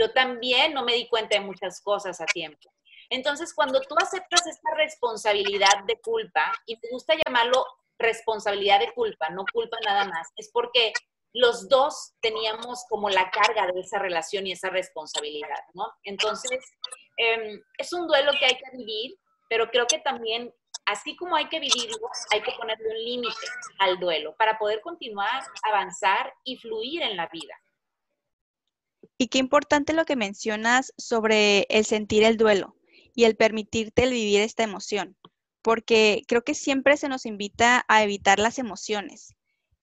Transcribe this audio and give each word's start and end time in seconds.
Yo 0.00 0.12
también 0.12 0.72
no 0.72 0.82
me 0.82 0.94
di 0.94 1.06
cuenta 1.08 1.38
de 1.38 1.44
muchas 1.44 1.82
cosas 1.82 2.20
a 2.22 2.24
tiempo. 2.24 2.72
Entonces, 3.10 3.52
cuando 3.52 3.82
tú 3.82 3.94
aceptas 4.00 4.46
esta 4.46 4.74
responsabilidad 4.76 5.84
de 5.86 6.00
culpa, 6.00 6.52
y 6.64 6.76
me 6.76 6.88
gusta 6.90 7.14
llamarlo 7.14 7.66
responsabilidad 7.98 8.80
de 8.80 8.92
culpa, 8.94 9.28
no 9.28 9.44
culpa 9.52 9.76
nada 9.84 10.06
más, 10.06 10.28
es 10.36 10.50
porque 10.54 10.94
los 11.34 11.68
dos 11.68 12.14
teníamos 12.20 12.86
como 12.88 13.10
la 13.10 13.30
carga 13.30 13.66
de 13.66 13.80
esa 13.80 13.98
relación 13.98 14.46
y 14.46 14.52
esa 14.52 14.70
responsabilidad, 14.70 15.60
¿no? 15.74 15.92
Entonces, 16.04 16.60
em, 17.18 17.60
es 17.76 17.92
un 17.92 18.06
duelo 18.06 18.32
que 18.38 18.46
hay 18.46 18.56
que 18.56 18.76
vivir, 18.76 19.18
pero 19.50 19.70
creo 19.70 19.86
que 19.86 19.98
también, 19.98 20.54
así 20.86 21.14
como 21.14 21.36
hay 21.36 21.48
que 21.50 21.60
vivirlo, 21.60 22.08
hay 22.32 22.40
que 22.40 22.52
ponerle 22.52 22.88
un 22.88 23.04
límite 23.04 23.46
al 23.80 24.00
duelo 24.00 24.34
para 24.38 24.58
poder 24.58 24.80
continuar, 24.80 25.44
avanzar 25.62 26.32
y 26.42 26.56
fluir 26.56 27.02
en 27.02 27.18
la 27.18 27.28
vida. 27.30 27.54
Y 29.20 29.28
qué 29.28 29.36
importante 29.36 29.92
lo 29.92 30.06
que 30.06 30.16
mencionas 30.16 30.94
sobre 30.96 31.66
el 31.68 31.84
sentir 31.84 32.22
el 32.22 32.38
duelo 32.38 32.74
y 33.14 33.24
el 33.24 33.36
permitirte 33.36 34.04
el 34.04 34.12
vivir 34.12 34.40
esta 34.40 34.62
emoción, 34.62 35.14
porque 35.60 36.22
creo 36.26 36.42
que 36.42 36.54
siempre 36.54 36.96
se 36.96 37.10
nos 37.10 37.26
invita 37.26 37.84
a 37.86 38.02
evitar 38.02 38.38
las 38.38 38.58
emociones 38.58 39.34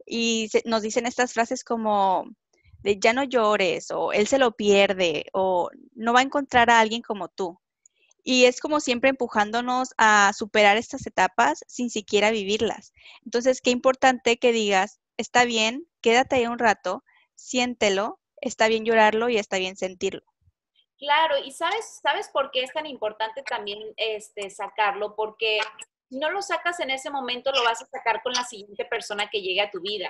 y 0.08 0.50
nos 0.66 0.82
dicen 0.82 1.06
estas 1.06 1.34
frases 1.34 1.64
como 1.64 2.26
ya 2.84 3.14
no 3.14 3.26
llores 3.26 3.92
o 3.92 4.12
él 4.12 4.26
se 4.26 4.40
lo 4.40 4.54
pierde 4.54 5.28
o 5.34 5.70
no 5.94 6.14
va 6.14 6.22
a 6.22 6.24
encontrar 6.24 6.72
a 6.72 6.80
alguien 6.80 7.04
como 7.04 7.28
tú. 7.28 7.60
Y 8.24 8.46
es 8.46 8.60
como 8.60 8.80
siempre 8.80 9.12
empujándonos 9.12 9.90
a 10.00 10.32
superar 10.36 10.78
estas 10.78 11.06
etapas 11.06 11.64
sin 11.68 11.92
siquiera 11.92 12.32
vivirlas. 12.32 12.92
Entonces, 13.24 13.62
qué 13.62 13.70
importante 13.70 14.40
que 14.40 14.52
digas, 14.52 15.00
está 15.16 15.46
bien, 15.46 15.88
quédate 16.02 16.38
ahí 16.38 16.48
un 16.48 16.58
rato, 16.58 17.04
siéntelo, 17.36 18.20
está 18.42 18.68
bien 18.68 18.86
llorarlo 18.86 19.30
y 19.30 19.38
está 19.38 19.58
bien 19.58 19.76
sentirlo. 19.76 20.22
Claro, 20.98 21.38
y 21.38 21.52
sabes, 21.52 22.00
¿sabes 22.02 22.30
por 22.30 22.50
qué 22.52 22.64
es 22.64 22.74
tan 22.74 22.86
importante 22.86 23.44
también 23.44 23.80
este, 23.98 24.50
sacarlo? 24.50 25.16
Porque 25.16 25.60
si 26.10 26.18
no 26.18 26.32
lo 26.32 26.42
sacas 26.42 26.80
en 26.80 26.90
ese 26.90 27.10
momento, 27.10 27.52
lo 27.52 27.64
vas 27.64 27.82
a 27.82 27.86
sacar 27.86 28.24
con 28.24 28.34
la 28.34 28.44
siguiente 28.44 28.86
persona 28.86 29.30
que 29.30 29.42
llegue 29.42 29.62
a 29.62 29.70
tu 29.70 29.80
vida, 29.82 30.10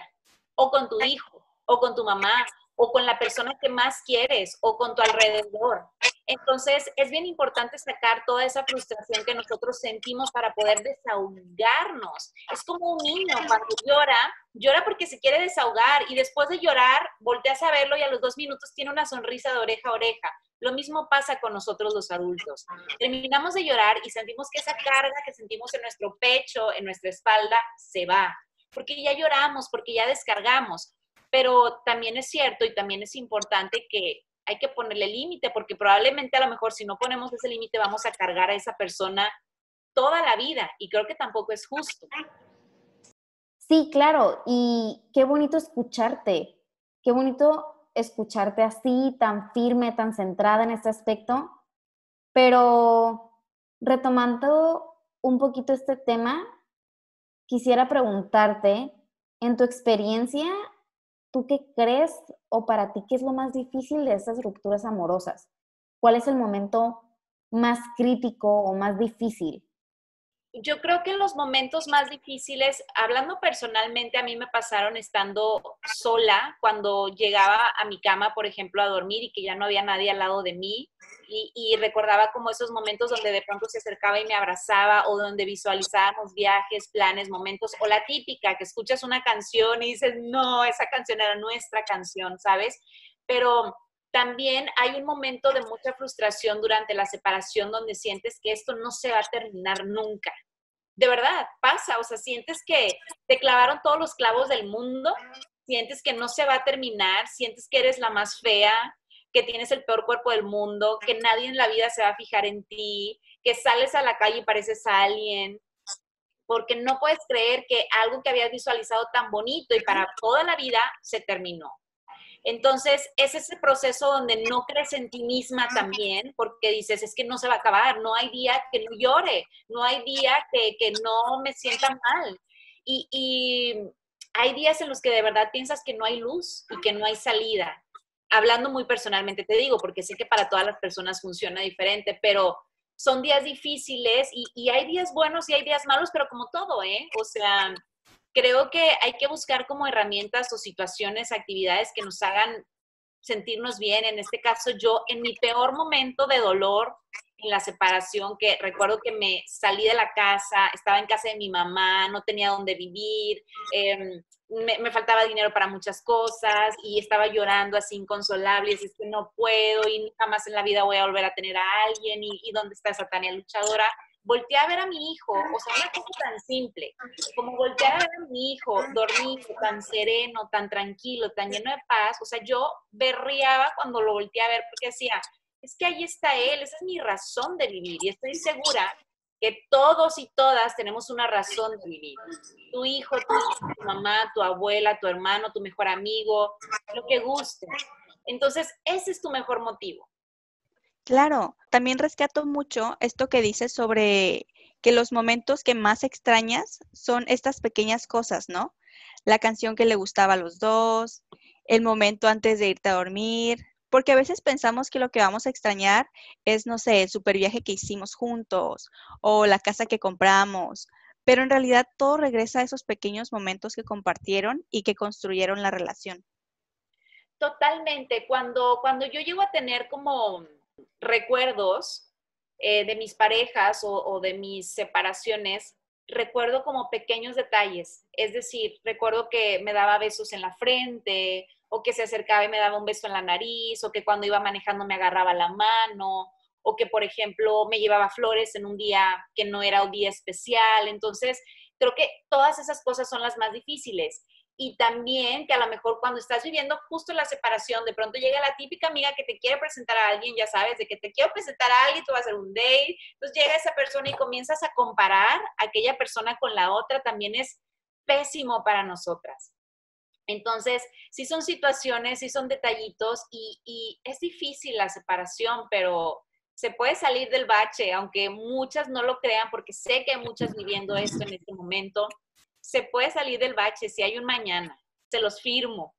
o 0.55 0.71
con 0.71 0.87
tu 0.87 1.01
hijo, 1.01 1.45
o 1.67 1.79
con 1.79 1.93
tu 1.95 2.03
mamá, 2.03 2.45
o 2.75 2.91
con 2.91 3.05
la 3.05 3.17
persona 3.17 3.57
que 3.59 3.69
más 3.69 4.01
quieres, 4.03 4.57
o 4.61 4.77
con 4.77 4.95
tu 4.95 5.01
alrededor. 5.01 5.87
Entonces, 6.27 6.91
es 6.97 7.09
bien 7.09 7.25
importante 7.25 7.77
sacar 7.77 8.23
toda 8.25 8.43
esa 8.43 8.65
frustración 8.65 9.23
que 9.25 9.33
nosotros 9.33 9.79
sentimos 9.79 10.29
para 10.31 10.53
poder 10.53 10.83
desahogarnos. 10.83 12.33
Es 12.51 12.63
como 12.63 12.93
un 12.93 12.97
niño 12.97 13.35
cuando 13.47 13.65
llora, 13.85 14.35
llora 14.53 14.83
porque 14.83 15.07
se 15.07 15.19
quiere 15.19 15.41
desahogar 15.41 16.03
y 16.09 16.15
después 16.15 16.49
de 16.49 16.59
llorar, 16.59 17.09
volteas 17.19 17.63
a 17.63 17.71
verlo 17.71 17.95
y 17.95 18.03
a 18.03 18.11
los 18.11 18.19
dos 18.19 18.37
minutos 18.37 18.73
tiene 18.75 18.91
una 18.91 19.05
sonrisa 19.05 19.53
de 19.53 19.59
oreja 19.59 19.89
a 19.89 19.93
oreja. 19.93 20.31
Lo 20.59 20.73
mismo 20.73 21.07
pasa 21.09 21.39
con 21.39 21.53
nosotros 21.53 21.93
los 21.93 22.11
adultos. 22.11 22.65
Terminamos 22.99 23.53
de 23.53 23.63
llorar 23.63 23.97
y 24.03 24.09
sentimos 24.09 24.49
que 24.51 24.59
esa 24.59 24.75
carga 24.75 25.15
que 25.25 25.33
sentimos 25.33 25.73
en 25.73 25.81
nuestro 25.81 26.17
pecho, 26.19 26.73
en 26.73 26.83
nuestra 26.83 27.09
espalda, 27.09 27.59
se 27.77 28.05
va, 28.05 28.35
porque 28.73 29.01
ya 29.01 29.13
lloramos, 29.13 29.69
porque 29.71 29.93
ya 29.93 30.07
descargamos. 30.07 30.93
Pero 31.29 31.81
también 31.85 32.17
es 32.17 32.29
cierto 32.29 32.65
y 32.65 32.73
también 32.73 33.03
es 33.03 33.15
importante 33.15 33.85
que 33.89 34.21
hay 34.45 34.57
que 34.59 34.69
ponerle 34.69 35.07
límite, 35.07 35.49
porque 35.53 35.75
probablemente 35.75 36.37
a 36.37 36.39
lo 36.39 36.49
mejor 36.49 36.71
si 36.71 36.85
no 36.85 36.97
ponemos 36.97 37.31
ese 37.33 37.49
límite 37.49 37.77
vamos 37.77 38.05
a 38.05 38.11
cargar 38.11 38.49
a 38.49 38.55
esa 38.55 38.73
persona 38.77 39.29
toda 39.93 40.21
la 40.21 40.35
vida 40.37 40.69
y 40.79 40.89
creo 40.89 41.05
que 41.05 41.15
tampoco 41.15 41.51
es 41.51 41.67
justo. 41.67 42.07
Sí, 43.57 43.89
claro, 43.91 44.43
y 44.45 45.09
qué 45.13 45.25
bonito 45.25 45.57
escucharte, 45.57 46.57
qué 47.03 47.11
bonito 47.11 47.89
escucharte 47.93 48.61
así, 48.61 49.17
tan 49.19 49.51
firme, 49.51 49.91
tan 49.91 50.13
centrada 50.13 50.63
en 50.63 50.71
este 50.71 50.87
aspecto, 50.87 51.51
pero 52.31 53.41
retomando 53.81 54.95
un 55.21 55.37
poquito 55.39 55.73
este 55.73 55.97
tema, 55.97 56.45
quisiera 57.47 57.89
preguntarte, 57.89 58.93
en 59.41 59.57
tu 59.57 59.63
experiencia, 59.63 60.45
¿tú 61.31 61.47
qué 61.47 61.65
crees 61.75 62.11
o 62.49 62.65
para 62.65 62.93
ti 62.93 63.03
qué 63.09 63.15
es 63.15 63.21
lo 63.21 63.33
más 63.33 63.53
difícil 63.53 64.05
de 64.05 64.13
estas 64.13 64.41
rupturas 64.41 64.85
amorosas? 64.85 65.49
¿Cuál 65.99 66.15
es 66.15 66.27
el 66.27 66.35
momento 66.35 67.01
más 67.51 67.79
crítico 67.97 68.61
o 68.61 68.75
más 68.75 68.97
difícil? 68.97 69.66
Yo 70.61 70.81
creo 70.81 71.03
que 71.03 71.11
en 71.11 71.19
los 71.19 71.35
momentos 71.35 71.87
más 71.87 72.09
difíciles, 72.09 72.83
hablando 72.95 73.39
personalmente, 73.39 74.17
a 74.17 74.23
mí 74.23 74.35
me 74.35 74.47
pasaron 74.47 74.97
estando 74.97 75.61
sola 75.95 76.57
cuando 76.59 77.07
llegaba 77.09 77.71
a 77.77 77.85
mi 77.85 77.99
cama, 77.99 78.33
por 78.33 78.45
ejemplo, 78.45 78.81
a 78.81 78.87
dormir 78.87 79.23
y 79.23 79.31
que 79.31 79.43
ya 79.43 79.55
no 79.55 79.65
había 79.65 79.83
nadie 79.83 80.11
al 80.11 80.19
lado 80.19 80.43
de 80.43 80.53
mí. 80.53 80.89
Y, 81.29 81.75
recordaba 81.79 82.31
como 82.31 82.49
esos 82.49 82.71
momentos 82.71 83.09
donde 83.09 83.31
de 83.31 83.41
pronto 83.41 83.67
se 83.67 83.79
acercaba 83.79 84.19
y 84.19 84.25
me 84.25 84.33
abrazaba 84.33 85.07
o 85.09 85.17
donde 85.17 85.43
visualizábamos 85.43 86.33
viajes, 86.33 86.89
planes, 86.91 87.29
momentos. 87.29 87.73
O 87.79 87.87
la 87.87 88.05
típica, 88.05 88.57
que 88.57 88.63
escuchas 88.63 89.03
una 89.03 89.21
canción 89.23 89.83
y 89.83 89.93
dices, 89.93 90.15
no, 90.17 90.63
esa 90.63 90.85
canción 90.87 91.19
era 91.19 91.35
nuestra 91.35 91.83
canción, 91.83 92.39
¿sabes? 92.39 92.79
Pero 93.25 93.75
también 94.11 94.67
hay 94.77 94.99
un 94.99 95.05
momento 95.05 95.51
de 95.51 95.61
mucha 95.61 95.93
frustración 95.93 96.61
durante 96.61 96.93
la 96.93 97.05
separación 97.05 97.71
donde 97.71 97.93
sientes 97.93 98.39
que 98.41 98.51
esto 98.51 98.75
no 98.75 98.91
se 98.91 99.11
va 99.11 99.19
a 99.19 99.23
terminar 99.23 99.85
nunca, 99.85 100.33
de 100.97 101.07
verdad, 101.07 101.47
pasa, 101.61 101.97
o 101.99 102.03
sea, 102.03 102.17
sientes 102.17 102.61
que 102.65 102.99
te 103.27 103.39
clavaron 103.39 103.79
todos 103.83 103.97
los 103.97 104.15
clavos 104.15 104.49
del 104.49 104.67
mundo 104.67 105.13
sientes 105.67 106.01
que 106.01 106.13
no 106.13 106.29
se 106.29 106.45
va 106.45 106.55
a 106.55 106.63
terminar, 106.63 107.27
sientes 107.27 107.67
que 107.69 107.79
eres 107.79 107.99
la 107.99 108.09
más 108.09 108.39
fea, 108.39 108.73
que 109.33 109.43
tienes 109.43 109.69
el 109.71 109.83
peor 109.83 110.05
cuerpo 110.05 110.31
del 110.31 110.43
mundo, 110.43 110.97
que 111.05 111.19
nadie 111.19 111.47
en 111.47 111.57
la 111.57 111.67
vida 111.67 111.89
se 111.89 112.01
va 112.01 112.09
a 112.09 112.15
fijar 112.15 112.45
en 112.45 112.63
ti, 112.63 113.19
que 113.43 113.53
sales 113.53 113.93
a 113.93 114.01
la 114.01 114.17
calle 114.17 114.37
y 114.39 114.45
pareces 114.45 114.87
a 114.87 115.03
alguien, 115.03 115.59
porque 116.45 116.77
no 116.77 116.97
puedes 116.99 117.19
creer 117.27 117.65
que 117.67 117.85
algo 118.01 118.23
que 118.23 118.29
habías 118.29 118.49
visualizado 118.49 119.05
tan 119.11 119.29
bonito 119.29 119.75
y 119.75 119.81
para 119.81 120.07
toda 120.21 120.43
la 120.43 120.55
vida 120.55 120.79
se 121.01 121.19
terminó. 121.19 121.69
Entonces, 122.49 123.09
es 123.17 123.35
ese 123.35 123.57
proceso 123.57 124.07
donde 124.09 124.41
no 124.49 124.63
crees 124.65 124.93
en 124.93 125.09
ti 125.09 125.21
misma 125.23 125.67
también, 125.67 126.33
porque 126.37 126.71
dices, 126.71 127.03
es 127.03 127.13
que 127.13 127.25
no 127.25 127.37
se 127.37 127.49
va 127.49 127.55
a 127.55 127.57
acabar, 127.57 127.99
no 127.99 128.15
hay 128.15 128.29
día 128.29 128.53
que 128.71 128.85
no 128.85 128.91
llore, 128.97 129.43
no 129.67 129.83
hay 129.83 130.01
día 130.03 130.33
que, 130.49 130.77
que 130.79 130.93
no 131.03 131.41
me 131.43 131.51
sienta 131.51 131.89
mal. 131.89 132.39
Y, 132.85 133.05
y 133.11 133.75
hay 134.33 134.53
días 134.53 134.79
en 134.79 134.87
los 134.87 135.01
que 135.01 135.09
de 135.09 135.23
verdad 135.23 135.49
piensas 135.51 135.81
que 135.85 135.93
no 135.93 136.05
hay 136.05 136.21
luz 136.21 136.65
y 136.69 136.79
que 136.79 136.93
no 136.93 137.05
hay 137.05 137.17
salida. 137.17 137.83
Hablando 138.29 138.69
muy 138.69 138.85
personalmente 138.85 139.43
te 139.43 139.57
digo, 139.57 139.77
porque 139.77 140.01
sé 140.01 140.15
que 140.15 140.25
para 140.25 140.47
todas 140.47 140.65
las 140.65 140.79
personas 140.79 141.19
funciona 141.19 141.59
diferente, 141.59 142.17
pero 142.21 142.57
son 142.95 143.21
días 143.21 143.43
difíciles 143.43 144.29
y, 144.31 144.45
y, 144.55 144.69
hay 144.69 144.85
días 144.87 145.13
buenos 145.13 145.49
y 145.49 145.53
hay 145.53 145.65
días 145.65 145.85
malos, 145.85 146.11
pero 146.13 146.29
como 146.29 146.47
todo, 146.49 146.81
¿eh? 146.81 147.09
O 147.19 147.25
sea, 147.25 147.75
creo 148.37 148.69
que 148.69 148.91
hay 149.01 149.13
que 149.19 149.27
buscar 149.27 149.65
como 149.65 149.87
herramientas 149.87 150.53
o 150.53 150.57
situaciones, 150.57 151.31
actividades 151.31 151.89
que 151.95 152.03
nos 152.03 152.21
hagan 152.21 152.63
sentirnos 153.19 153.79
bien. 153.79 154.05
En 154.05 154.19
este 154.19 154.39
caso, 154.39 154.71
yo 154.79 155.01
en 155.07 155.21
mi 155.21 155.33
peor 155.35 155.73
momento 155.73 156.27
de 156.27 156.37
dolor, 156.37 156.95
en 157.39 157.49
la 157.49 157.59
separación, 157.59 158.35
que 158.37 158.57
recuerdo 158.61 158.99
que 159.03 159.11
me 159.11 159.43
salí 159.47 159.85
de 159.85 159.95
la 159.95 160.11
casa, 160.13 160.69
estaba 160.73 160.99
en 160.99 161.07
casa 161.07 161.29
de 161.29 161.37
mi 161.37 161.49
mamá, 161.49 162.09
no 162.09 162.21
tenía 162.21 162.49
dónde 162.49 162.75
vivir, 162.75 163.43
me, 164.49 164.77
me, 164.79 164.91
faltaba 164.91 165.25
dinero 165.25 165.51
para 165.51 165.67
muchas 165.67 166.01
cosas 166.03 166.75
y 166.83 166.99
estaba 166.99 167.27
llorando 167.27 167.77
así 167.77 167.95
inconsolable, 167.95 168.71
y 168.71 168.75
es 168.75 168.93
que 168.97 169.07
no 169.07 169.33
puedo 169.35 169.87
y 169.89 170.13
jamás 170.17 170.47
en 170.47 170.53
la 170.53 170.63
vida 170.63 170.83
voy 170.83 170.97
a 170.97 171.05
volver 171.05 171.25
a 171.25 171.33
tener 171.33 171.57
a 171.57 171.65
alguien 171.87 172.23
y, 172.23 172.39
y 172.43 172.51
dónde 172.53 172.73
está 172.73 172.91
esa 172.91 173.09
Tania 173.09 173.33
luchadora. 173.33 173.85
Volteé 174.27 174.57
a 174.57 174.67
ver 174.67 174.79
a 174.79 174.87
mi 174.87 175.13
hijo, 175.13 175.31
o 175.31 175.59
sea, 175.59 175.73
una 175.75 175.89
cosa 175.89 176.09
tan 176.19 176.37
simple, 176.41 176.93
como 177.33 177.55
voltear 177.55 177.93
a 177.93 177.99
ver 177.99 178.09
a 178.23 178.29
mi 178.29 178.51
hijo 178.51 178.83
dormido, 178.93 179.47
tan 179.61 179.81
sereno, 179.81 180.49
tan 180.51 180.69
tranquilo, 180.69 181.31
tan 181.31 181.49
lleno 181.49 181.71
de 181.71 181.77
paz, 181.87 182.17
o 182.21 182.25
sea, 182.25 182.43
yo 182.43 182.69
berriaba 182.91 183.71
cuando 183.77 184.01
lo 184.01 184.11
volteé 184.11 184.41
a 184.41 184.49
ver 184.49 184.63
porque 184.69 184.87
decía, 184.87 185.21
es 185.61 185.77
que 185.79 185.85
ahí 185.85 186.03
está 186.03 186.35
él, 186.35 186.61
esa 186.61 186.75
es 186.75 186.83
mi 186.83 186.99
razón 186.99 187.57
de 187.57 187.67
vivir 187.67 187.99
y 188.01 188.09
estoy 188.09 188.35
segura 188.35 188.93
que 189.39 189.65
todos 189.69 190.17
y 190.17 190.29
todas 190.35 190.75
tenemos 190.75 191.09
una 191.09 191.27
razón 191.27 191.79
de 191.79 191.89
vivir. 191.89 192.17
Tu 192.73 192.83
hijo, 192.83 193.15
tu, 193.15 193.73
tu 193.77 193.83
mamá, 193.85 194.29
tu 194.35 194.41
abuela, 194.41 194.99
tu 194.99 195.07
hermano, 195.07 195.53
tu 195.53 195.61
mejor 195.61 195.87
amigo, 195.87 196.57
lo 196.93 197.05
que 197.05 197.19
guste. 197.19 197.65
Entonces, 198.25 198.73
ese 198.83 199.11
es 199.11 199.21
tu 199.21 199.29
mejor 199.29 199.61
motivo. 199.61 200.09
Claro, 201.07 201.55
también 201.69 201.99
rescato 201.99 202.45
mucho 202.45 202.97
esto 202.99 203.29
que 203.29 203.41
dices 203.41 203.71
sobre 203.71 204.45
que 204.81 204.91
los 204.91 205.13
momentos 205.13 205.63
que 205.63 205.73
más 205.73 206.03
extrañas 206.03 206.79
son 206.91 207.23
estas 207.29 207.61
pequeñas 207.61 208.07
cosas, 208.07 208.49
¿no? 208.49 208.75
La 209.23 209.39
canción 209.39 209.77
que 209.77 209.85
le 209.85 209.95
gustaba 209.95 210.33
a 210.33 210.35
los 210.37 210.59
dos, 210.59 211.23
el 211.63 211.81
momento 211.81 212.27
antes 212.27 212.59
de 212.59 212.67
irte 212.67 212.89
a 212.89 212.95
dormir, 212.95 213.65
porque 213.89 214.11
a 214.11 214.17
veces 214.17 214.41
pensamos 214.41 214.89
que 214.89 214.99
lo 214.99 215.09
que 215.09 215.21
vamos 215.21 215.47
a 215.47 215.49
extrañar 215.49 216.09
es, 216.43 216.67
no 216.67 216.77
sé, 216.77 217.03
el 217.03 217.09
super 217.09 217.37
viaje 217.37 217.61
que 217.61 217.71
hicimos 217.71 218.13
juntos 218.13 218.89
o 219.21 219.45
la 219.45 219.59
casa 219.59 219.85
que 219.85 219.99
compramos, 219.99 220.89
pero 221.23 221.41
en 221.41 221.49
realidad 221.49 221.87
todo 221.95 222.17
regresa 222.17 222.59
a 222.59 222.63
esos 222.63 222.83
pequeños 222.83 223.31
momentos 223.31 223.75
que 223.75 223.85
compartieron 223.85 224.65
y 224.69 224.83
que 224.83 224.95
construyeron 224.95 225.63
la 225.63 225.71
relación. 225.71 226.25
Totalmente. 227.37 228.27
Cuando, 228.27 228.79
cuando 228.81 229.05
yo 229.05 229.21
llego 229.21 229.41
a 229.41 229.51
tener 229.51 229.87
como 229.87 230.45
recuerdos 230.99 232.11
eh, 232.59 232.85
de 232.85 232.95
mis 232.95 233.13
parejas 233.13 233.83
o, 233.83 233.91
o 233.91 234.19
de 234.19 234.33
mis 234.33 234.73
separaciones, 234.73 235.75
recuerdo 236.07 236.63
como 236.63 236.89
pequeños 236.89 237.35
detalles. 237.35 238.05
Es 238.13 238.33
decir, 238.33 238.79
recuerdo 238.83 239.29
que 239.29 239.59
me 239.59 239.73
daba 239.73 239.97
besos 239.97 240.33
en 240.33 240.41
la 240.41 240.55
frente 240.55 241.47
o 241.69 241.83
que 241.83 241.93
se 241.93 242.03
acercaba 242.03 242.45
y 242.45 242.49
me 242.49 242.59
daba 242.59 242.77
un 242.77 242.85
beso 242.85 243.07
en 243.07 243.13
la 243.13 243.21
nariz, 243.21 243.83
o 243.83 243.91
que 243.91 244.05
cuando 244.05 244.25
iba 244.25 244.39
manejando 244.39 244.85
me 244.85 244.95
agarraba 244.95 245.33
la 245.33 245.49
mano, 245.49 246.31
o 246.61 246.75
que, 246.75 246.85
por 246.87 247.03
ejemplo, 247.03 247.65
me 247.69 247.79
llevaba 247.79 248.09
flores 248.09 248.55
en 248.55 248.65
un 248.65 248.77
día 248.77 249.25
que 249.35 249.45
no 249.45 249.61
era 249.61 249.83
un 249.83 249.91
día 249.91 250.09
especial. 250.09 250.87
Entonces, 250.87 251.41
creo 251.77 251.93
que 251.95 252.09
todas 252.29 252.59
esas 252.59 252.83
cosas 252.83 253.09
son 253.09 253.21
las 253.21 253.37
más 253.37 253.53
difíciles. 253.53 254.25
Y 254.59 254.75
también 254.75 255.45
que 255.45 255.53
a 255.53 255.59
lo 255.59 255.67
mejor 255.67 255.99
cuando 255.99 256.19
estás 256.19 256.43
viviendo 256.43 256.79
justo 256.89 257.13
la 257.13 257.25
separación, 257.25 257.85
de 257.85 257.93
pronto 257.93 258.17
llega 258.19 258.39
la 258.41 258.55
típica 258.57 258.87
amiga 258.87 259.13
que 259.15 259.23
te 259.23 259.37
quiere 259.37 259.57
presentar 259.57 259.95
a 259.97 260.09
alguien, 260.09 260.35
ya 260.35 260.47
sabes, 260.47 260.77
de 260.79 260.87
que 260.87 260.97
te 260.97 261.11
quiero 261.11 261.31
presentar 261.31 261.69
a 261.69 261.85
alguien, 261.85 262.03
tú 262.03 262.11
vas 262.11 262.21
a 262.21 262.29
hacer 262.29 262.35
un 262.35 262.53
date, 262.53 262.97
entonces 263.13 263.43
llega 263.43 263.55
esa 263.55 263.75
persona 263.75 264.09
y 264.09 264.13
comienzas 264.13 264.63
a 264.63 264.73
comparar 264.73 265.39
aquella 265.57 265.97
persona 265.97 266.37
con 266.39 266.55
la 266.55 266.73
otra, 266.73 267.01
también 267.03 267.35
es 267.35 267.61
pésimo 268.05 268.63
para 268.63 268.83
nosotras. 268.83 269.53
Entonces, 270.27 270.83
sí 271.09 271.25
son 271.25 271.41
situaciones, 271.41 272.19
sí 272.19 272.29
son 272.29 272.47
detallitos 272.47 273.25
y, 273.31 273.99
es 274.03 274.19
difícil 274.19 274.75
la 274.75 274.89
separación, 274.89 275.67
pero 275.71 276.21
se 276.53 276.71
puede 276.71 276.95
salir 276.95 277.29
del 277.29 277.45
bache, 277.45 277.93
aunque 277.93 278.29
muchas 278.29 278.89
no 278.89 279.03
lo 279.03 279.19
crean, 279.19 279.49
porque 279.49 279.73
sé 279.73 280.03
que 280.03 280.13
hay 280.13 280.21
muchas 280.21 280.55
viviendo 280.55 280.95
esto 280.95 281.23
en 281.23 281.33
este 281.33 281.53
momento. 281.53 282.07
Se 282.67 282.83
puede 282.83 283.11
salir 283.11 283.39
del 283.39 283.53
bache 283.53 283.87
si 283.87 284.03
hay 284.03 284.17
un 284.17 284.25
mañana, 284.25 284.77
se 285.09 285.21
los 285.21 285.41
firmo. 285.41 285.95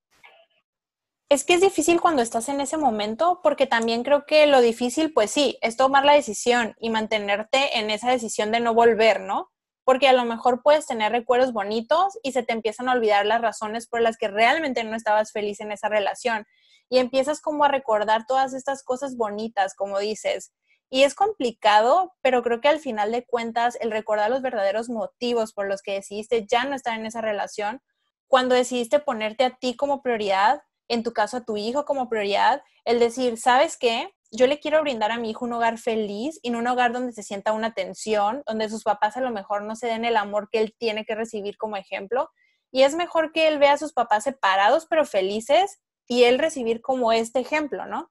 Es 1.30 1.44
que 1.44 1.54
es 1.54 1.62
difícil 1.62 2.00
cuando 2.00 2.20
estás 2.20 2.48
en 2.50 2.60
ese 2.60 2.76
momento, 2.76 3.40
porque 3.42 3.66
también 3.66 4.02
creo 4.02 4.26
que 4.26 4.46
lo 4.46 4.60
difícil, 4.60 5.12
pues 5.12 5.30
sí, 5.30 5.58
es 5.62 5.76
tomar 5.76 6.04
la 6.04 6.12
decisión 6.12 6.74
y 6.78 6.90
mantenerte 6.90 7.78
en 7.78 7.90
esa 7.90 8.10
decisión 8.10 8.50
de 8.50 8.60
no 8.60 8.74
volver, 8.74 9.20
¿no? 9.20 9.50
porque 9.88 10.06
a 10.06 10.12
lo 10.12 10.26
mejor 10.26 10.60
puedes 10.62 10.86
tener 10.86 11.12
recuerdos 11.12 11.54
bonitos 11.54 12.18
y 12.22 12.32
se 12.32 12.42
te 12.42 12.52
empiezan 12.52 12.90
a 12.90 12.92
olvidar 12.92 13.24
las 13.24 13.40
razones 13.40 13.86
por 13.86 14.02
las 14.02 14.18
que 14.18 14.28
realmente 14.28 14.84
no 14.84 14.94
estabas 14.94 15.32
feliz 15.32 15.60
en 15.60 15.72
esa 15.72 15.88
relación. 15.88 16.44
Y 16.90 16.98
empiezas 16.98 17.40
como 17.40 17.64
a 17.64 17.68
recordar 17.68 18.26
todas 18.26 18.52
estas 18.52 18.82
cosas 18.84 19.16
bonitas, 19.16 19.74
como 19.74 19.98
dices. 19.98 20.52
Y 20.90 21.02
es 21.02 21.14
complicado, 21.14 22.14
pero 22.22 22.42
creo 22.42 22.60
que 22.60 22.68
al 22.68 22.80
final 22.80 23.12
de 23.12 23.26
cuentas 23.26 23.76
el 23.80 23.90
recordar 23.90 24.30
los 24.30 24.42
verdaderos 24.42 24.88
motivos 24.88 25.52
por 25.52 25.68
los 25.68 25.82
que 25.82 25.94
decidiste 25.94 26.46
ya 26.46 26.64
no 26.64 26.74
estar 26.74 26.98
en 26.98 27.06
esa 27.06 27.20
relación, 27.20 27.82
cuando 28.26 28.54
decidiste 28.54 28.98
ponerte 28.98 29.44
a 29.44 29.56
ti 29.56 29.76
como 29.76 30.02
prioridad, 30.02 30.62
en 30.88 31.02
tu 31.02 31.12
caso 31.12 31.38
a 31.38 31.44
tu 31.44 31.56
hijo 31.56 31.84
como 31.84 32.08
prioridad, 32.08 32.62
el 32.84 32.98
decir, 32.98 33.38
¿sabes 33.38 33.76
qué? 33.76 34.10
yo 34.30 34.46
le 34.46 34.60
quiero 34.60 34.82
brindar 34.82 35.10
a 35.10 35.18
mi 35.18 35.30
hijo 35.30 35.44
un 35.44 35.54
hogar 35.54 35.78
feliz 35.78 36.38
y 36.42 36.50
no 36.50 36.58
un 36.58 36.66
hogar 36.66 36.92
donde 36.92 37.12
se 37.12 37.22
sienta 37.22 37.52
una 37.52 37.72
tensión, 37.72 38.42
donde 38.46 38.68
sus 38.68 38.84
papás 38.84 39.16
a 39.16 39.20
lo 39.20 39.30
mejor 39.30 39.62
no 39.62 39.74
se 39.74 39.86
den 39.86 40.04
el 40.04 40.16
amor 40.16 40.48
que 40.50 40.60
él 40.60 40.74
tiene 40.78 41.04
que 41.04 41.14
recibir 41.14 41.56
como 41.56 41.76
ejemplo. 41.76 42.30
Y 42.70 42.82
es 42.82 42.94
mejor 42.94 43.32
que 43.32 43.48
él 43.48 43.58
vea 43.58 43.72
a 43.72 43.78
sus 43.78 43.92
papás 43.92 44.24
separados 44.24 44.86
pero 44.86 45.06
felices 45.06 45.80
y 46.06 46.24
él 46.24 46.38
recibir 46.38 46.82
como 46.82 47.12
este 47.12 47.40
ejemplo, 47.40 47.86
¿no? 47.86 48.10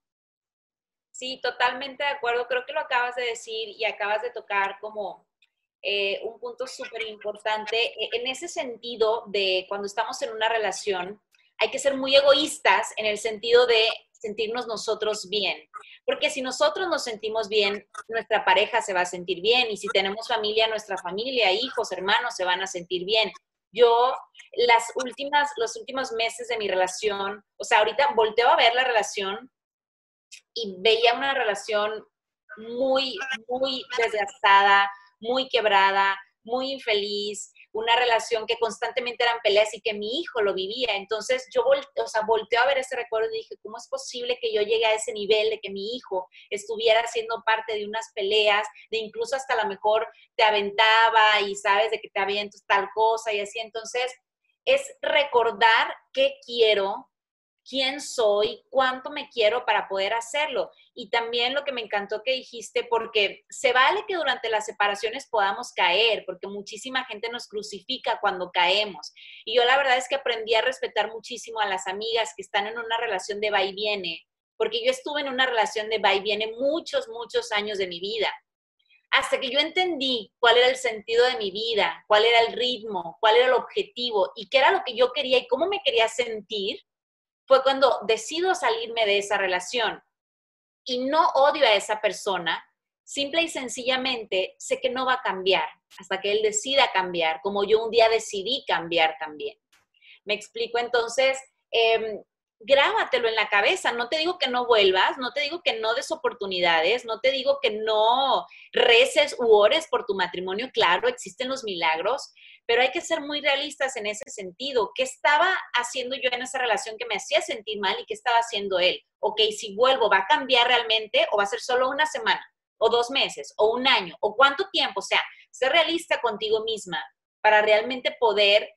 Sí, 1.18 1.40
totalmente 1.42 2.04
de 2.04 2.12
acuerdo. 2.12 2.46
Creo 2.48 2.64
que 2.64 2.74
lo 2.74 2.80
acabas 2.80 3.16
de 3.16 3.24
decir 3.24 3.70
y 3.70 3.86
acabas 3.86 4.22
de 4.22 4.30
tocar 4.30 4.78
como 4.80 5.28
eh, 5.82 6.22
un 6.24 6.40
punto 6.40 6.68
súper 6.68 7.08
importante. 7.08 7.76
E, 7.76 8.10
en 8.20 8.28
ese 8.28 8.48
sentido 8.48 9.24
de 9.26 9.66
cuando 9.68 9.88
estamos 9.88 10.22
en 10.22 10.32
una 10.32 10.48
relación, 10.48 11.20
hay 11.58 11.72
que 11.72 11.80
ser 11.80 11.98
muy 11.98 12.16
egoístas 12.16 12.94
en 12.98 13.08
el 13.08 13.18
sentido 13.18 13.66
de 13.66 13.84
sentirnos 14.12 14.68
nosotros 14.68 15.28
bien. 15.28 15.58
Porque 16.06 16.30
si 16.30 16.44
nosotros 16.44 16.88
nos 16.88 17.04
sentimos 17.06 17.50
bien, 17.50 17.90
nuestra 18.10 18.46
pareja 18.46 18.84
se 18.84 18.94
va 18.94 19.02
a 19.02 19.06
sentir 19.06 19.42
bien. 19.42 19.72
Y 19.72 19.78
si 19.78 19.88
tenemos 19.88 20.28
familia, 20.28 20.68
nuestra 20.68 21.00
familia, 21.00 21.52
hijos, 21.52 21.92
hermanos 21.92 22.36
se 22.36 22.46
van 22.46 22.62
a 22.62 22.68
sentir 22.68 23.06
bien. 23.06 23.32
Yo, 23.72 24.16
las 24.68 24.92
últimas, 24.94 25.50
los 25.58 25.76
últimos 25.78 26.12
meses 26.12 26.48
de 26.48 26.60
mi 26.60 26.68
relación, 26.68 27.44
o 27.58 27.64
sea, 27.64 27.80
ahorita 27.80 28.10
volteo 28.16 28.50
a 28.50 28.56
ver 28.56 28.76
la 28.76 28.84
relación 28.84 29.52
y 30.58 30.76
veía 30.80 31.14
una 31.14 31.34
relación 31.34 32.06
muy, 32.58 33.18
muy 33.48 33.84
desgastada, 33.98 34.90
muy 35.20 35.48
quebrada, 35.50 36.18
muy 36.44 36.72
infeliz, 36.72 37.52
una 37.74 37.96
relación 37.96 38.48
que 38.48 38.58
constantemente 38.58 39.24
eran 39.24 39.40
peleas 39.44 39.74
y 39.74 39.82
que 39.82 39.94
mi 39.94 40.20
hijo 40.20 40.42
lo 40.42 40.54
vivía. 40.54 40.96
Entonces 40.96 41.48
yo 41.54 41.64
volteo, 41.64 42.06
o 42.06 42.08
sea, 42.08 42.24
volteo 42.24 42.62
a 42.62 42.66
ver 42.66 42.80
ese 42.80 42.96
recuerdo 42.96 43.30
y 43.32 43.40
dije, 43.40 43.56
¿cómo 43.62 43.78
es 43.78 43.88
posible 43.88 44.40
que 44.42 44.52
yo 44.52 44.62
llegue 44.62 44.86
a 44.86 44.96
ese 44.96 45.14
nivel 45.14 45.50
de 45.50 45.60
que 45.60 45.70
mi 45.70 45.96
hijo 45.96 46.28
estuviera 46.50 47.06
siendo 47.08 47.44
parte 47.46 47.76
de 47.76 47.86
unas 47.86 48.12
peleas, 48.16 48.68
de 48.90 48.98
incluso 48.98 49.36
hasta 49.36 49.54
a 49.54 49.64
lo 49.64 49.70
mejor 49.70 50.08
te 50.36 50.44
aventaba 50.44 51.42
y 51.46 51.56
sabes 51.56 51.92
de 51.92 52.00
que 52.00 52.10
te 52.10 52.20
avientas 52.20 52.64
tal 52.66 52.90
cosa 52.96 53.34
y 53.34 53.42
así? 53.42 53.60
Entonces 53.60 54.12
es 54.66 54.82
recordar 55.02 55.94
qué 56.14 56.36
quiero, 56.46 57.10
quién 57.68 58.00
soy, 58.00 58.64
cuánto 58.70 59.10
me 59.10 59.30
quiero 59.30 59.66
para 59.66 59.88
poder 59.88 60.14
hacerlo. 60.14 60.72
Y 60.94 61.10
también 61.10 61.54
lo 61.54 61.64
que 61.64 61.72
me 61.72 61.82
encantó 61.82 62.24
que 62.24 62.32
dijiste, 62.32 62.86
porque 62.90 63.44
se 63.50 63.74
vale 63.74 64.06
que 64.08 64.16
durante 64.16 64.50
las 64.50 64.66
separaciones 64.66 65.28
podamos 65.28 65.74
caer, 65.74 66.24
porque 66.26 66.48
muchísima 66.48 67.06
gente 67.06 67.30
nos 67.30 67.48
crucifica 67.48 68.20
cuando 68.22 68.52
caemos. 68.52 69.14
Y 69.46 69.56
yo 69.56 69.66
la 69.66 69.78
verdad 69.78 69.98
es 69.98 70.08
que 70.08 70.16
aprendí 70.16 70.56
a 70.56 70.62
respetar 70.62 71.12
muchísimo 71.12 71.60
a 71.60 71.68
las 71.68 71.88
amigas 71.88 72.34
que 72.36 72.42
están 72.42 72.68
en 72.68 72.78
una 72.78 72.98
relación 72.98 73.42
de 73.42 73.52
va 73.52 73.64
y 73.64 73.74
viene, 73.74 74.26
porque 74.56 74.84
yo 74.84 74.92
estuve 74.92 75.22
en 75.22 75.30
una 75.30 75.46
relación 75.46 75.90
de 75.90 76.00
va 76.00 76.14
y 76.14 76.22
viene 76.22 76.54
muchos, 76.58 77.08
muchos 77.10 77.52
años 77.52 77.78
de 77.78 77.88
mi 77.88 78.00
vida. 78.00 78.34
Hasta 79.12 79.40
que 79.40 79.50
yo 79.50 79.60
entendí 79.60 80.34
cuál 80.40 80.58
era 80.58 80.68
el 80.68 80.76
sentido 80.76 81.26
de 81.26 81.38
mi 81.38 81.52
vida, 81.52 82.04
cuál 82.08 82.26
era 82.26 82.40
el 82.42 82.54
ritmo, 82.54 83.18
cuál 83.22 83.38
era 83.38 83.48
el 83.48 83.54
objetivo 83.54 84.32
y 84.36 84.50
qué 84.50 84.58
era 84.58 84.72
lo 84.72 84.84
que 84.86 84.96
yo 84.96 85.12
quería 85.14 85.38
y 85.38 85.48
cómo 85.48 85.68
me 85.68 85.82
quería 85.84 86.10
sentir, 86.10 86.82
fue 87.48 87.64
cuando 87.64 88.00
decido 88.06 88.54
salirme 88.54 89.06
de 89.06 89.20
esa 89.20 89.38
relación 89.38 90.04
y 90.86 91.06
no 91.06 91.28
odio 91.30 91.66
a 91.66 91.74
esa 91.74 92.02
persona, 92.02 92.64
simple 93.04 93.42
y 93.42 93.48
sencillamente 93.48 94.56
sé 94.58 94.80
que 94.80 94.90
no 94.90 95.06
va 95.06 95.14
a 95.14 95.22
cambiar 95.22 95.68
hasta 96.00 96.20
que 96.20 96.32
él 96.32 96.42
decida 96.44 96.92
cambiar, 96.92 97.40
como 97.42 97.64
yo 97.64 97.84
un 97.84 97.92
día 97.92 98.10
decidí 98.10 98.64
cambiar 98.68 99.16
también. 99.20 99.58
Me 100.26 100.34
explico 100.34 100.78
entonces, 100.78 101.40
eh, 101.72 102.22
grábatelo 102.60 103.28
en 103.28 103.36
la 103.36 103.50
cabeza. 103.50 103.92
No 103.92 104.10
te 104.10 104.18
digo 104.18 104.38
que 104.38 104.48
no 104.48 104.66
vuelvas, 104.66 105.18
no 105.18 105.32
te 105.32 105.42
digo 105.42 105.62
que 105.62 105.80
no 105.80 105.94
des 105.94 106.12
oportunidades, 106.12 107.06
no 107.06 107.20
te 107.20 107.32
digo 107.32 107.60
que 107.62 107.72
no 107.72 108.46
reces 108.72 109.36
u 109.40 109.54
ores 109.54 109.88
por 109.90 110.06
tu 110.06 110.16
matrimonio. 110.16 110.70
Claro, 110.74 111.08
existen 111.08 111.50
los 111.50 111.64
milagros, 111.64 112.34
pero 112.68 112.82
hay 112.82 112.92
que 112.92 113.02
ser 113.02 113.22
muy 113.22 113.42
realistas 113.42 113.96
en 113.96 114.06
ese 114.06 114.30
sentido. 114.30 114.92
¿Qué 114.94 115.04
estaba 115.04 115.48
haciendo 115.74 116.18
yo 116.18 116.30
en 116.32 116.42
esa 116.42 116.60
relación 116.60 116.98
que 116.98 117.06
me 117.06 117.16
hacía 117.16 117.42
sentir 117.42 117.80
mal 117.80 117.96
y 118.00 118.06
qué 118.06 118.14
estaba 118.14 118.38
haciendo 118.38 118.78
él? 118.78 119.02
Ok, 119.20 119.40
si 119.58 119.74
vuelvo, 119.74 120.10
¿va 120.10 120.20
a 120.20 120.28
cambiar 120.28 120.68
realmente 120.68 121.26
o 121.32 121.38
va 121.38 121.44
a 121.44 121.48
ser 121.48 121.62
solo 121.62 121.90
una 121.90 122.06
semana 122.06 122.46
o 122.78 122.90
dos 122.90 123.10
meses 123.10 123.54
o 123.58 123.72
un 123.74 123.88
año 123.88 124.16
o 124.20 124.36
cuánto 124.36 124.70
tiempo? 124.70 125.00
O 125.00 125.04
sea, 125.04 125.22
ser 125.50 125.72
realista 125.72 126.20
contigo 126.20 126.64
misma 126.66 127.02
para 127.42 127.62
realmente 127.62 128.16
poder 128.20 128.70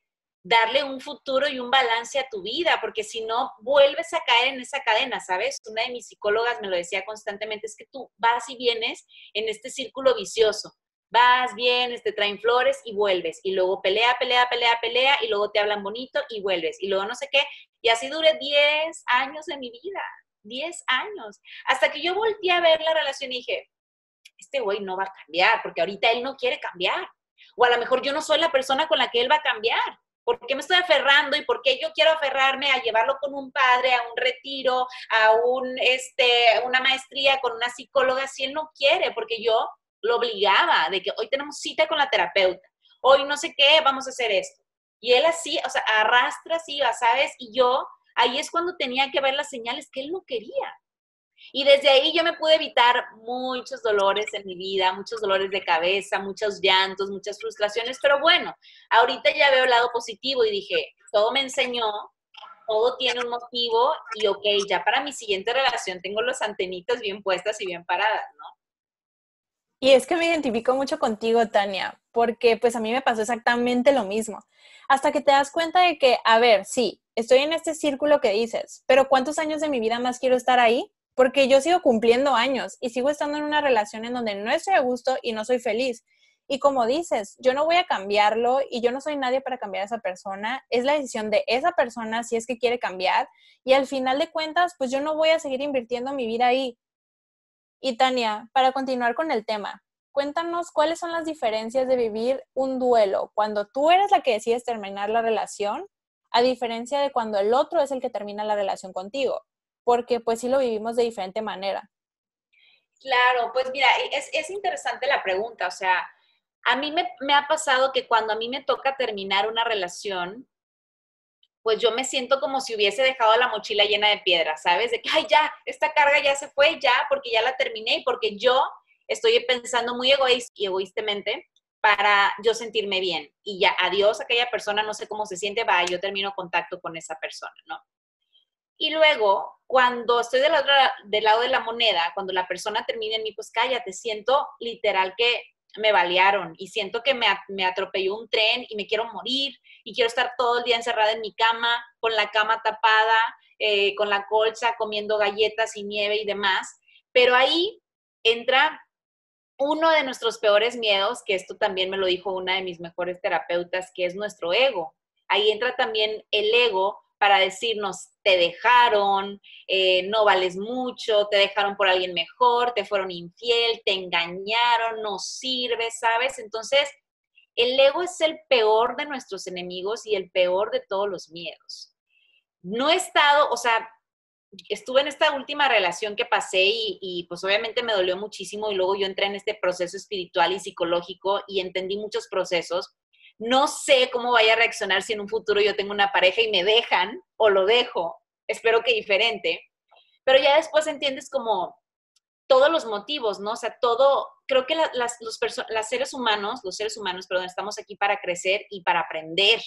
darle 0.43 0.83
un 0.83 1.01
futuro 1.01 1.47
y 1.49 1.59
un 1.59 1.69
balance 1.69 2.17
a 2.17 2.27
tu 2.31 2.41
vida, 2.41 2.79
porque 2.81 3.03
si 3.03 3.25
no, 3.25 3.51
vuelves 3.59 4.13
a 4.13 4.21
caer 4.25 4.53
en 4.53 4.61
esa 4.61 4.81
cadena, 4.83 5.19
¿sabes? 5.19 5.57
Una 5.69 5.83
de 5.83 5.91
mis 5.91 6.07
psicólogas 6.07 6.59
me 6.61 6.69
lo 6.69 6.77
decía 6.77 7.03
constantemente, 7.05 7.67
es 7.67 7.75
que 7.75 7.85
tú 7.91 8.09
vas 8.17 8.49
y 8.49 8.55
vienes 8.55 9.05
en 9.33 9.49
este 9.49 9.69
círculo 9.69 10.15
vicioso. 10.15 10.73
Vas, 11.11 11.53
vienes, 11.55 12.01
te 12.03 12.13
traen 12.13 12.39
flores 12.39 12.79
y 12.85 12.95
vuelves. 12.95 13.39
Y 13.43 13.53
luego 13.53 13.81
pelea, 13.81 14.15
pelea, 14.17 14.47
pelea, 14.49 14.79
pelea, 14.81 15.17
y 15.21 15.27
luego 15.27 15.51
te 15.51 15.59
hablan 15.59 15.83
bonito 15.83 16.21
y 16.29 16.41
vuelves. 16.41 16.81
Y 16.81 16.87
luego 16.87 17.05
no 17.05 17.15
sé 17.15 17.27
qué. 17.31 17.41
Y 17.81 17.89
así 17.89 18.07
duré 18.07 18.37
10 18.39 19.03
años 19.07 19.45
de 19.45 19.57
mi 19.57 19.71
vida. 19.71 20.01
10 20.43 20.83
años. 20.87 21.39
Hasta 21.65 21.91
que 21.91 22.01
yo 22.01 22.15
volteé 22.15 22.51
a 22.51 22.61
ver 22.61 22.81
la 22.81 22.93
relación 22.93 23.31
y 23.31 23.37
dije, 23.37 23.69
este 24.37 24.59
güey 24.59 24.79
no 24.79 24.97
va 24.97 25.03
a 25.03 25.13
cambiar, 25.13 25.61
porque 25.61 25.81
ahorita 25.81 26.11
él 26.11 26.23
no 26.23 26.35
quiere 26.35 26.59
cambiar. 26.59 27.07
O 27.55 27.65
a 27.65 27.69
lo 27.69 27.77
mejor 27.77 28.01
yo 28.01 28.13
no 28.13 28.21
soy 28.21 28.39
la 28.39 28.51
persona 28.51 28.87
con 28.87 28.97
la 28.97 29.09
que 29.09 29.21
él 29.21 29.31
va 29.31 29.35
a 29.35 29.41
cambiar. 29.41 29.99
¿Por 30.23 30.45
qué 30.45 30.55
me 30.55 30.61
estoy 30.61 30.77
aferrando 30.77 31.35
y 31.35 31.43
por 31.45 31.61
qué 31.61 31.79
yo 31.81 31.91
quiero 31.93 32.11
aferrarme 32.11 32.71
a 32.71 32.81
llevarlo 32.81 33.17
con 33.19 33.33
un 33.33 33.51
padre, 33.51 33.93
a 33.93 34.01
un 34.03 34.15
retiro, 34.15 34.87
a 35.09 35.31
un, 35.43 35.77
este, 35.79 36.61
una 36.63 36.79
maestría 36.79 37.39
con 37.41 37.53
una 37.53 37.69
psicóloga 37.69 38.27
si 38.27 38.43
él 38.43 38.53
no 38.53 38.69
quiere? 38.75 39.11
Porque 39.13 39.43
yo 39.43 39.67
lo 40.01 40.17
obligaba 40.17 40.89
de 40.89 41.01
que 41.01 41.11
hoy 41.17 41.29
tenemos 41.29 41.59
cita 41.59 41.87
con 41.87 41.97
la 41.97 42.09
terapeuta, 42.09 42.67
hoy 43.01 43.23
no 43.25 43.37
sé 43.37 43.53
qué, 43.57 43.81
vamos 43.83 44.07
a 44.07 44.11
hacer 44.11 44.31
esto. 44.31 44.63
Y 44.99 45.13
él 45.13 45.25
así, 45.25 45.59
o 45.65 45.69
sea, 45.69 45.81
arrastra 45.81 46.57
así, 46.57 46.79
¿sabes? 46.99 47.33
Y 47.39 47.57
yo, 47.57 47.87
ahí 48.15 48.37
es 48.37 48.51
cuando 48.51 48.75
tenía 48.77 49.09
que 49.11 49.21
ver 49.21 49.33
las 49.33 49.49
señales 49.49 49.89
que 49.91 50.01
él 50.01 50.11
no 50.11 50.23
quería. 50.27 50.75
Y 51.53 51.63
desde 51.63 51.89
ahí 51.89 52.13
yo 52.15 52.23
me 52.23 52.33
pude 52.33 52.55
evitar 52.55 53.03
muchos 53.15 53.81
dolores 53.81 54.27
en 54.33 54.45
mi 54.45 54.55
vida, 54.55 54.93
muchos 54.93 55.19
dolores 55.21 55.49
de 55.49 55.63
cabeza, 55.63 56.19
muchos 56.19 56.61
llantos, 56.61 57.09
muchas 57.09 57.39
frustraciones, 57.39 57.97
pero 58.01 58.19
bueno, 58.19 58.55
ahorita 58.91 59.35
ya 59.35 59.49
veo 59.49 59.63
el 59.63 59.69
lado 59.69 59.89
positivo 59.91 60.45
y 60.45 60.51
dije, 60.51 60.93
todo 61.11 61.31
me 61.31 61.41
enseñó, 61.41 61.91
todo 62.67 62.95
tiene 62.97 63.21
un 63.21 63.29
motivo 63.29 63.93
y 64.15 64.27
ok, 64.27 64.43
ya 64.69 64.83
para 64.83 65.03
mi 65.03 65.11
siguiente 65.11 65.51
relación 65.51 66.01
tengo 66.01 66.21
los 66.21 66.41
antenitas 66.41 67.01
bien 67.01 67.21
puestas 67.23 67.59
y 67.59 67.65
bien 67.65 67.83
paradas, 67.85 68.25
¿no? 68.37 68.45
Y 69.81 69.91
es 69.91 70.07
que 70.07 70.15
me 70.15 70.27
identifico 70.27 70.73
mucho 70.75 70.97
contigo, 70.97 71.45
Tania, 71.49 71.99
porque 72.13 72.55
pues 72.55 72.77
a 72.77 72.79
mí 72.79 72.93
me 72.93 73.01
pasó 73.01 73.19
exactamente 73.19 73.91
lo 73.91 74.05
mismo. 74.05 74.39
Hasta 74.87 75.11
que 75.11 75.19
te 75.19 75.31
das 75.31 75.51
cuenta 75.51 75.81
de 75.81 75.97
que, 75.97 76.19
a 76.23 76.39
ver, 76.39 76.63
sí, 76.63 77.01
estoy 77.15 77.39
en 77.39 77.51
este 77.51 77.75
círculo 77.75 78.21
que 78.21 78.31
dices, 78.31 78.85
pero 78.85 79.09
¿cuántos 79.09 79.39
años 79.39 79.59
de 79.59 79.67
mi 79.67 79.81
vida 79.81 79.99
más 79.99 80.19
quiero 80.19 80.37
estar 80.37 80.61
ahí? 80.61 80.89
porque 81.15 81.47
yo 81.47 81.61
sigo 81.61 81.81
cumpliendo 81.81 82.35
años 82.35 82.77
y 82.79 82.89
sigo 82.89 83.09
estando 83.09 83.37
en 83.37 83.43
una 83.43 83.61
relación 83.61 84.05
en 84.05 84.13
donde 84.13 84.35
no 84.35 84.51
estoy 84.51 84.73
a 84.75 84.79
gusto 84.79 85.17
y 85.21 85.33
no 85.33 85.45
soy 85.45 85.59
feliz. 85.59 86.03
Y 86.47 86.59
como 86.59 86.85
dices, 86.85 87.35
yo 87.39 87.53
no 87.53 87.65
voy 87.65 87.77
a 87.77 87.85
cambiarlo 87.85 88.59
y 88.69 88.81
yo 88.81 88.91
no 88.91 88.99
soy 88.99 89.15
nadie 89.15 89.39
para 89.39 89.57
cambiar 89.57 89.83
a 89.83 89.85
esa 89.85 89.99
persona. 89.99 90.65
Es 90.69 90.83
la 90.83 90.93
decisión 90.93 91.29
de 91.29 91.43
esa 91.47 91.71
persona 91.71 92.23
si 92.23 92.35
es 92.35 92.45
que 92.45 92.57
quiere 92.57 92.77
cambiar. 92.79 93.29
Y 93.63 93.73
al 93.73 93.87
final 93.87 94.19
de 94.19 94.31
cuentas, 94.31 94.73
pues 94.77 94.91
yo 94.91 94.99
no 94.99 95.15
voy 95.15 95.29
a 95.29 95.39
seguir 95.39 95.61
invirtiendo 95.61 96.13
mi 96.13 96.25
vida 96.25 96.47
ahí. 96.47 96.77
Y 97.81 97.97
Tania, 97.97 98.49
para 98.53 98.71
continuar 98.71 99.15
con 99.15 99.31
el 99.31 99.45
tema, 99.45 99.83
cuéntanos 100.13 100.71
cuáles 100.71 100.99
son 100.99 101.11
las 101.11 101.25
diferencias 101.25 101.87
de 101.87 101.97
vivir 101.97 102.43
un 102.53 102.79
duelo 102.79 103.31
cuando 103.33 103.67
tú 103.67 103.91
eres 103.91 104.11
la 104.11 104.21
que 104.21 104.33
decides 104.33 104.63
terminar 104.63 105.09
la 105.09 105.21
relación, 105.21 105.85
a 106.31 106.41
diferencia 106.41 107.01
de 107.01 107.11
cuando 107.11 107.39
el 107.39 107.53
otro 107.53 107.81
es 107.81 107.91
el 107.91 107.99
que 107.99 108.09
termina 108.09 108.45
la 108.45 108.55
relación 108.55 108.93
contigo 108.93 109.41
porque 109.83 110.19
pues 110.19 110.39
sí 110.39 110.49
lo 110.49 110.59
vivimos 110.59 110.95
de 110.95 111.03
diferente 111.03 111.41
manera. 111.41 111.89
Claro, 112.99 113.51
pues 113.53 113.69
mira, 113.71 113.87
es, 114.11 114.29
es 114.31 114.49
interesante 114.49 115.07
la 115.07 115.23
pregunta, 115.23 115.67
o 115.67 115.71
sea, 115.71 116.07
a 116.63 116.75
mí 116.75 116.91
me, 116.91 117.11
me, 117.21 117.33
ha 117.33 117.47
pasado 117.47 117.91
que 117.91 118.07
cuando 118.07 118.33
a 118.33 118.35
mí 118.35 118.47
me 118.47 118.63
toca 118.63 118.95
terminar 118.95 119.49
una 119.49 119.63
relación, 119.63 120.47
pues 121.63 121.79
yo 121.79 121.91
me 121.91 122.03
siento 122.03 122.39
como 122.39 122.59
si 122.61 122.75
hubiese 122.75 123.03
dejado 123.03 123.35
la 123.37 123.47
mochila 123.47 123.85
llena 123.85 124.09
de 124.09 124.19
piedras, 124.19 124.63
¿sabes? 124.63 124.91
De 124.91 125.01
que, 125.01 125.09
ay, 125.13 125.25
ya, 125.29 125.53
esta 125.65 125.93
carga 125.93 126.21
ya 126.21 126.35
se 126.35 126.49
fue, 126.49 126.79
ya, 126.79 126.93
porque 127.09 127.31
ya 127.31 127.41
la 127.41 127.55
terminé 127.55 127.97
y 127.97 128.03
porque 128.03 128.37
yo 128.37 128.63
estoy 129.07 129.39
pensando 129.45 129.95
muy 129.95 130.11
egoísta 130.11 130.51
y 130.55 130.65
egoístamente 130.65 131.49
para 131.81 132.33
yo 132.43 132.53
sentirme 132.53 132.99
bien. 132.99 133.31
Y 133.43 133.59
ya, 133.59 133.75
adiós, 133.79 134.21
aquella 134.21 134.49
persona, 134.49 134.83
no 134.83 134.93
sé 134.93 135.07
cómo 135.07 135.25
se 135.25 135.37
siente, 135.37 135.63
va, 135.63 135.83
yo 135.85 135.99
termino 135.99 136.33
contacto 136.33 136.79
con 136.79 136.95
esa 136.95 137.15
persona, 137.19 137.53
¿no? 137.65 137.79
Y 138.77 138.89
luego, 138.89 139.59
cuando 139.67 140.19
estoy 140.21 140.39
del, 140.39 140.53
del 141.05 141.23
lado 141.23 141.41
de 141.41 141.49
la 141.49 141.59
moneda, 141.59 142.11
cuando 142.15 142.33
la 142.33 142.47
persona 142.47 142.83
termina 142.85 143.15
en 143.15 143.23
mí, 143.23 143.31
pues 143.33 143.51
cállate, 143.51 143.93
siento 143.93 144.47
literal 144.59 145.13
que 145.15 145.43
me 145.77 145.91
balearon 145.91 146.53
y 146.57 146.67
siento 146.67 147.01
que 147.03 147.13
me, 147.13 147.27
me, 147.47 147.65
atropelló 147.65 148.17
un 148.17 148.29
tren 148.29 148.65
y 148.69 148.75
me 148.75 148.87
quiero 148.87 149.05
morir 149.11 149.55
y 149.83 149.93
quiero 149.93 150.07
estar 150.07 150.33
todo 150.37 150.59
el 150.59 150.63
día 150.63 150.75
encerrada 150.75 151.11
en 151.11 151.21
mi 151.21 151.33
cama, 151.33 151.83
con 151.99 152.15
la 152.15 152.29
cama 152.29 152.61
tapada, 152.63 153.19
eh, 153.59 153.95
con 153.95 154.09
la 154.09 154.25
colcha, 154.27 154.75
comiendo 154.77 155.17
galletas 155.17 155.77
y 155.77 155.83
nieve 155.83 156.17
y 156.17 156.25
demás. 156.25 156.79
Pero 157.11 157.35
ahí 157.35 157.81
entra 158.23 158.81
uno 159.57 159.91
de 159.91 160.03
nuestros 160.03 160.39
peores 160.39 160.75
miedos, 160.75 161.21
que 161.25 161.35
esto 161.35 161.55
también 161.55 161.89
me 161.89 161.97
lo 161.97 162.07
dijo 162.07 162.33
una 162.33 162.55
de 162.55 162.63
mis 162.63 162.79
mejores 162.79 163.21
terapeutas, 163.21 163.91
que 163.93 164.05
es 164.05 164.15
nuestro 164.15 164.53
ego. 164.53 164.95
Ahí 165.27 165.51
entra 165.51 165.75
también 165.75 166.25
el 166.31 166.53
ego 166.53 166.99
para 167.21 167.37
decirnos, 167.37 168.09
te 168.23 168.35
dejaron, 168.35 169.39
eh, 169.67 170.07
no 170.07 170.25
vales 170.25 170.57
mucho, 170.57 171.27
te 171.29 171.37
dejaron 171.37 171.77
por 171.77 171.87
alguien 171.87 172.15
mejor, 172.15 172.73
te 172.73 172.83
fueron 172.83 173.11
infiel, 173.11 173.79
te 173.85 173.91
engañaron, 173.91 175.03
no 175.03 175.19
sirves, 175.19 175.99
¿sabes? 175.99 176.39
Entonces, 176.39 176.89
el 177.55 177.79
ego 177.79 178.01
es 178.01 178.19
el 178.21 178.39
peor 178.49 178.95
de 178.97 179.05
nuestros 179.05 179.45
enemigos 179.45 180.07
y 180.07 180.15
el 180.15 180.31
peor 180.31 180.71
de 180.71 180.81
todos 180.89 181.07
los 181.07 181.29
miedos. 181.29 181.95
No 182.63 182.89
he 182.89 182.95
estado, 182.95 183.51
o 183.51 183.57
sea, 183.57 183.87
estuve 184.67 185.01
en 185.01 185.07
esta 185.07 185.33
última 185.33 185.69
relación 185.69 186.15
que 186.15 186.25
pasé 186.25 186.63
y, 186.63 186.97
y, 187.01 187.27
pues 187.27 187.43
obviamente 187.43 187.83
me 187.83 187.93
dolió 187.93 188.17
muchísimo 188.17 188.71
y 188.71 188.75
luego 188.75 188.95
yo 188.95 189.05
entré 189.05 189.27
en 189.27 189.35
este 189.35 189.53
proceso 189.61 189.95
espiritual 189.95 190.53
y 190.53 190.59
psicológico 190.59 191.43
y 191.47 191.59
entendí 191.59 191.97
muchos 191.97 192.27
procesos 192.29 192.95
no 193.41 193.67
sé 193.67 194.11
cómo 194.11 194.31
vaya 194.31 194.53
a 194.53 194.55
reaccionar 194.55 195.01
si 195.01 195.13
en 195.13 195.19
un 195.19 195.27
futuro 195.27 195.59
yo 195.59 195.75
tengo 195.75 195.91
una 195.91 196.11
pareja 196.11 196.41
y 196.41 196.51
me 196.51 196.63
dejan 196.63 197.19
o 197.37 197.49
lo 197.49 197.65
dejo. 197.65 198.15
Espero 198.47 198.83
que 198.83 198.93
diferente. 198.93 199.59
Pero 200.23 200.37
ya 200.37 200.57
después 200.57 200.85
entiendes 200.85 201.27
como 201.27 201.75
todos 202.47 202.69
los 202.69 202.85
motivos, 202.85 203.39
¿no? 203.39 203.53
O 203.53 203.55
sea, 203.55 203.75
todo, 203.81 204.27
creo 204.47 204.67
que 204.67 204.75
las, 204.75 205.17
los 205.19 205.39
seres 205.89 206.13
humanos, 206.13 206.59
los 206.63 206.75
seres 206.75 206.97
humanos, 206.97 207.25
perdón, 207.25 207.45
estamos 207.45 207.79
aquí 207.79 207.95
para 207.95 208.19
crecer 208.19 208.67
y 208.69 208.83
para 208.83 208.99
aprender. 208.99 209.59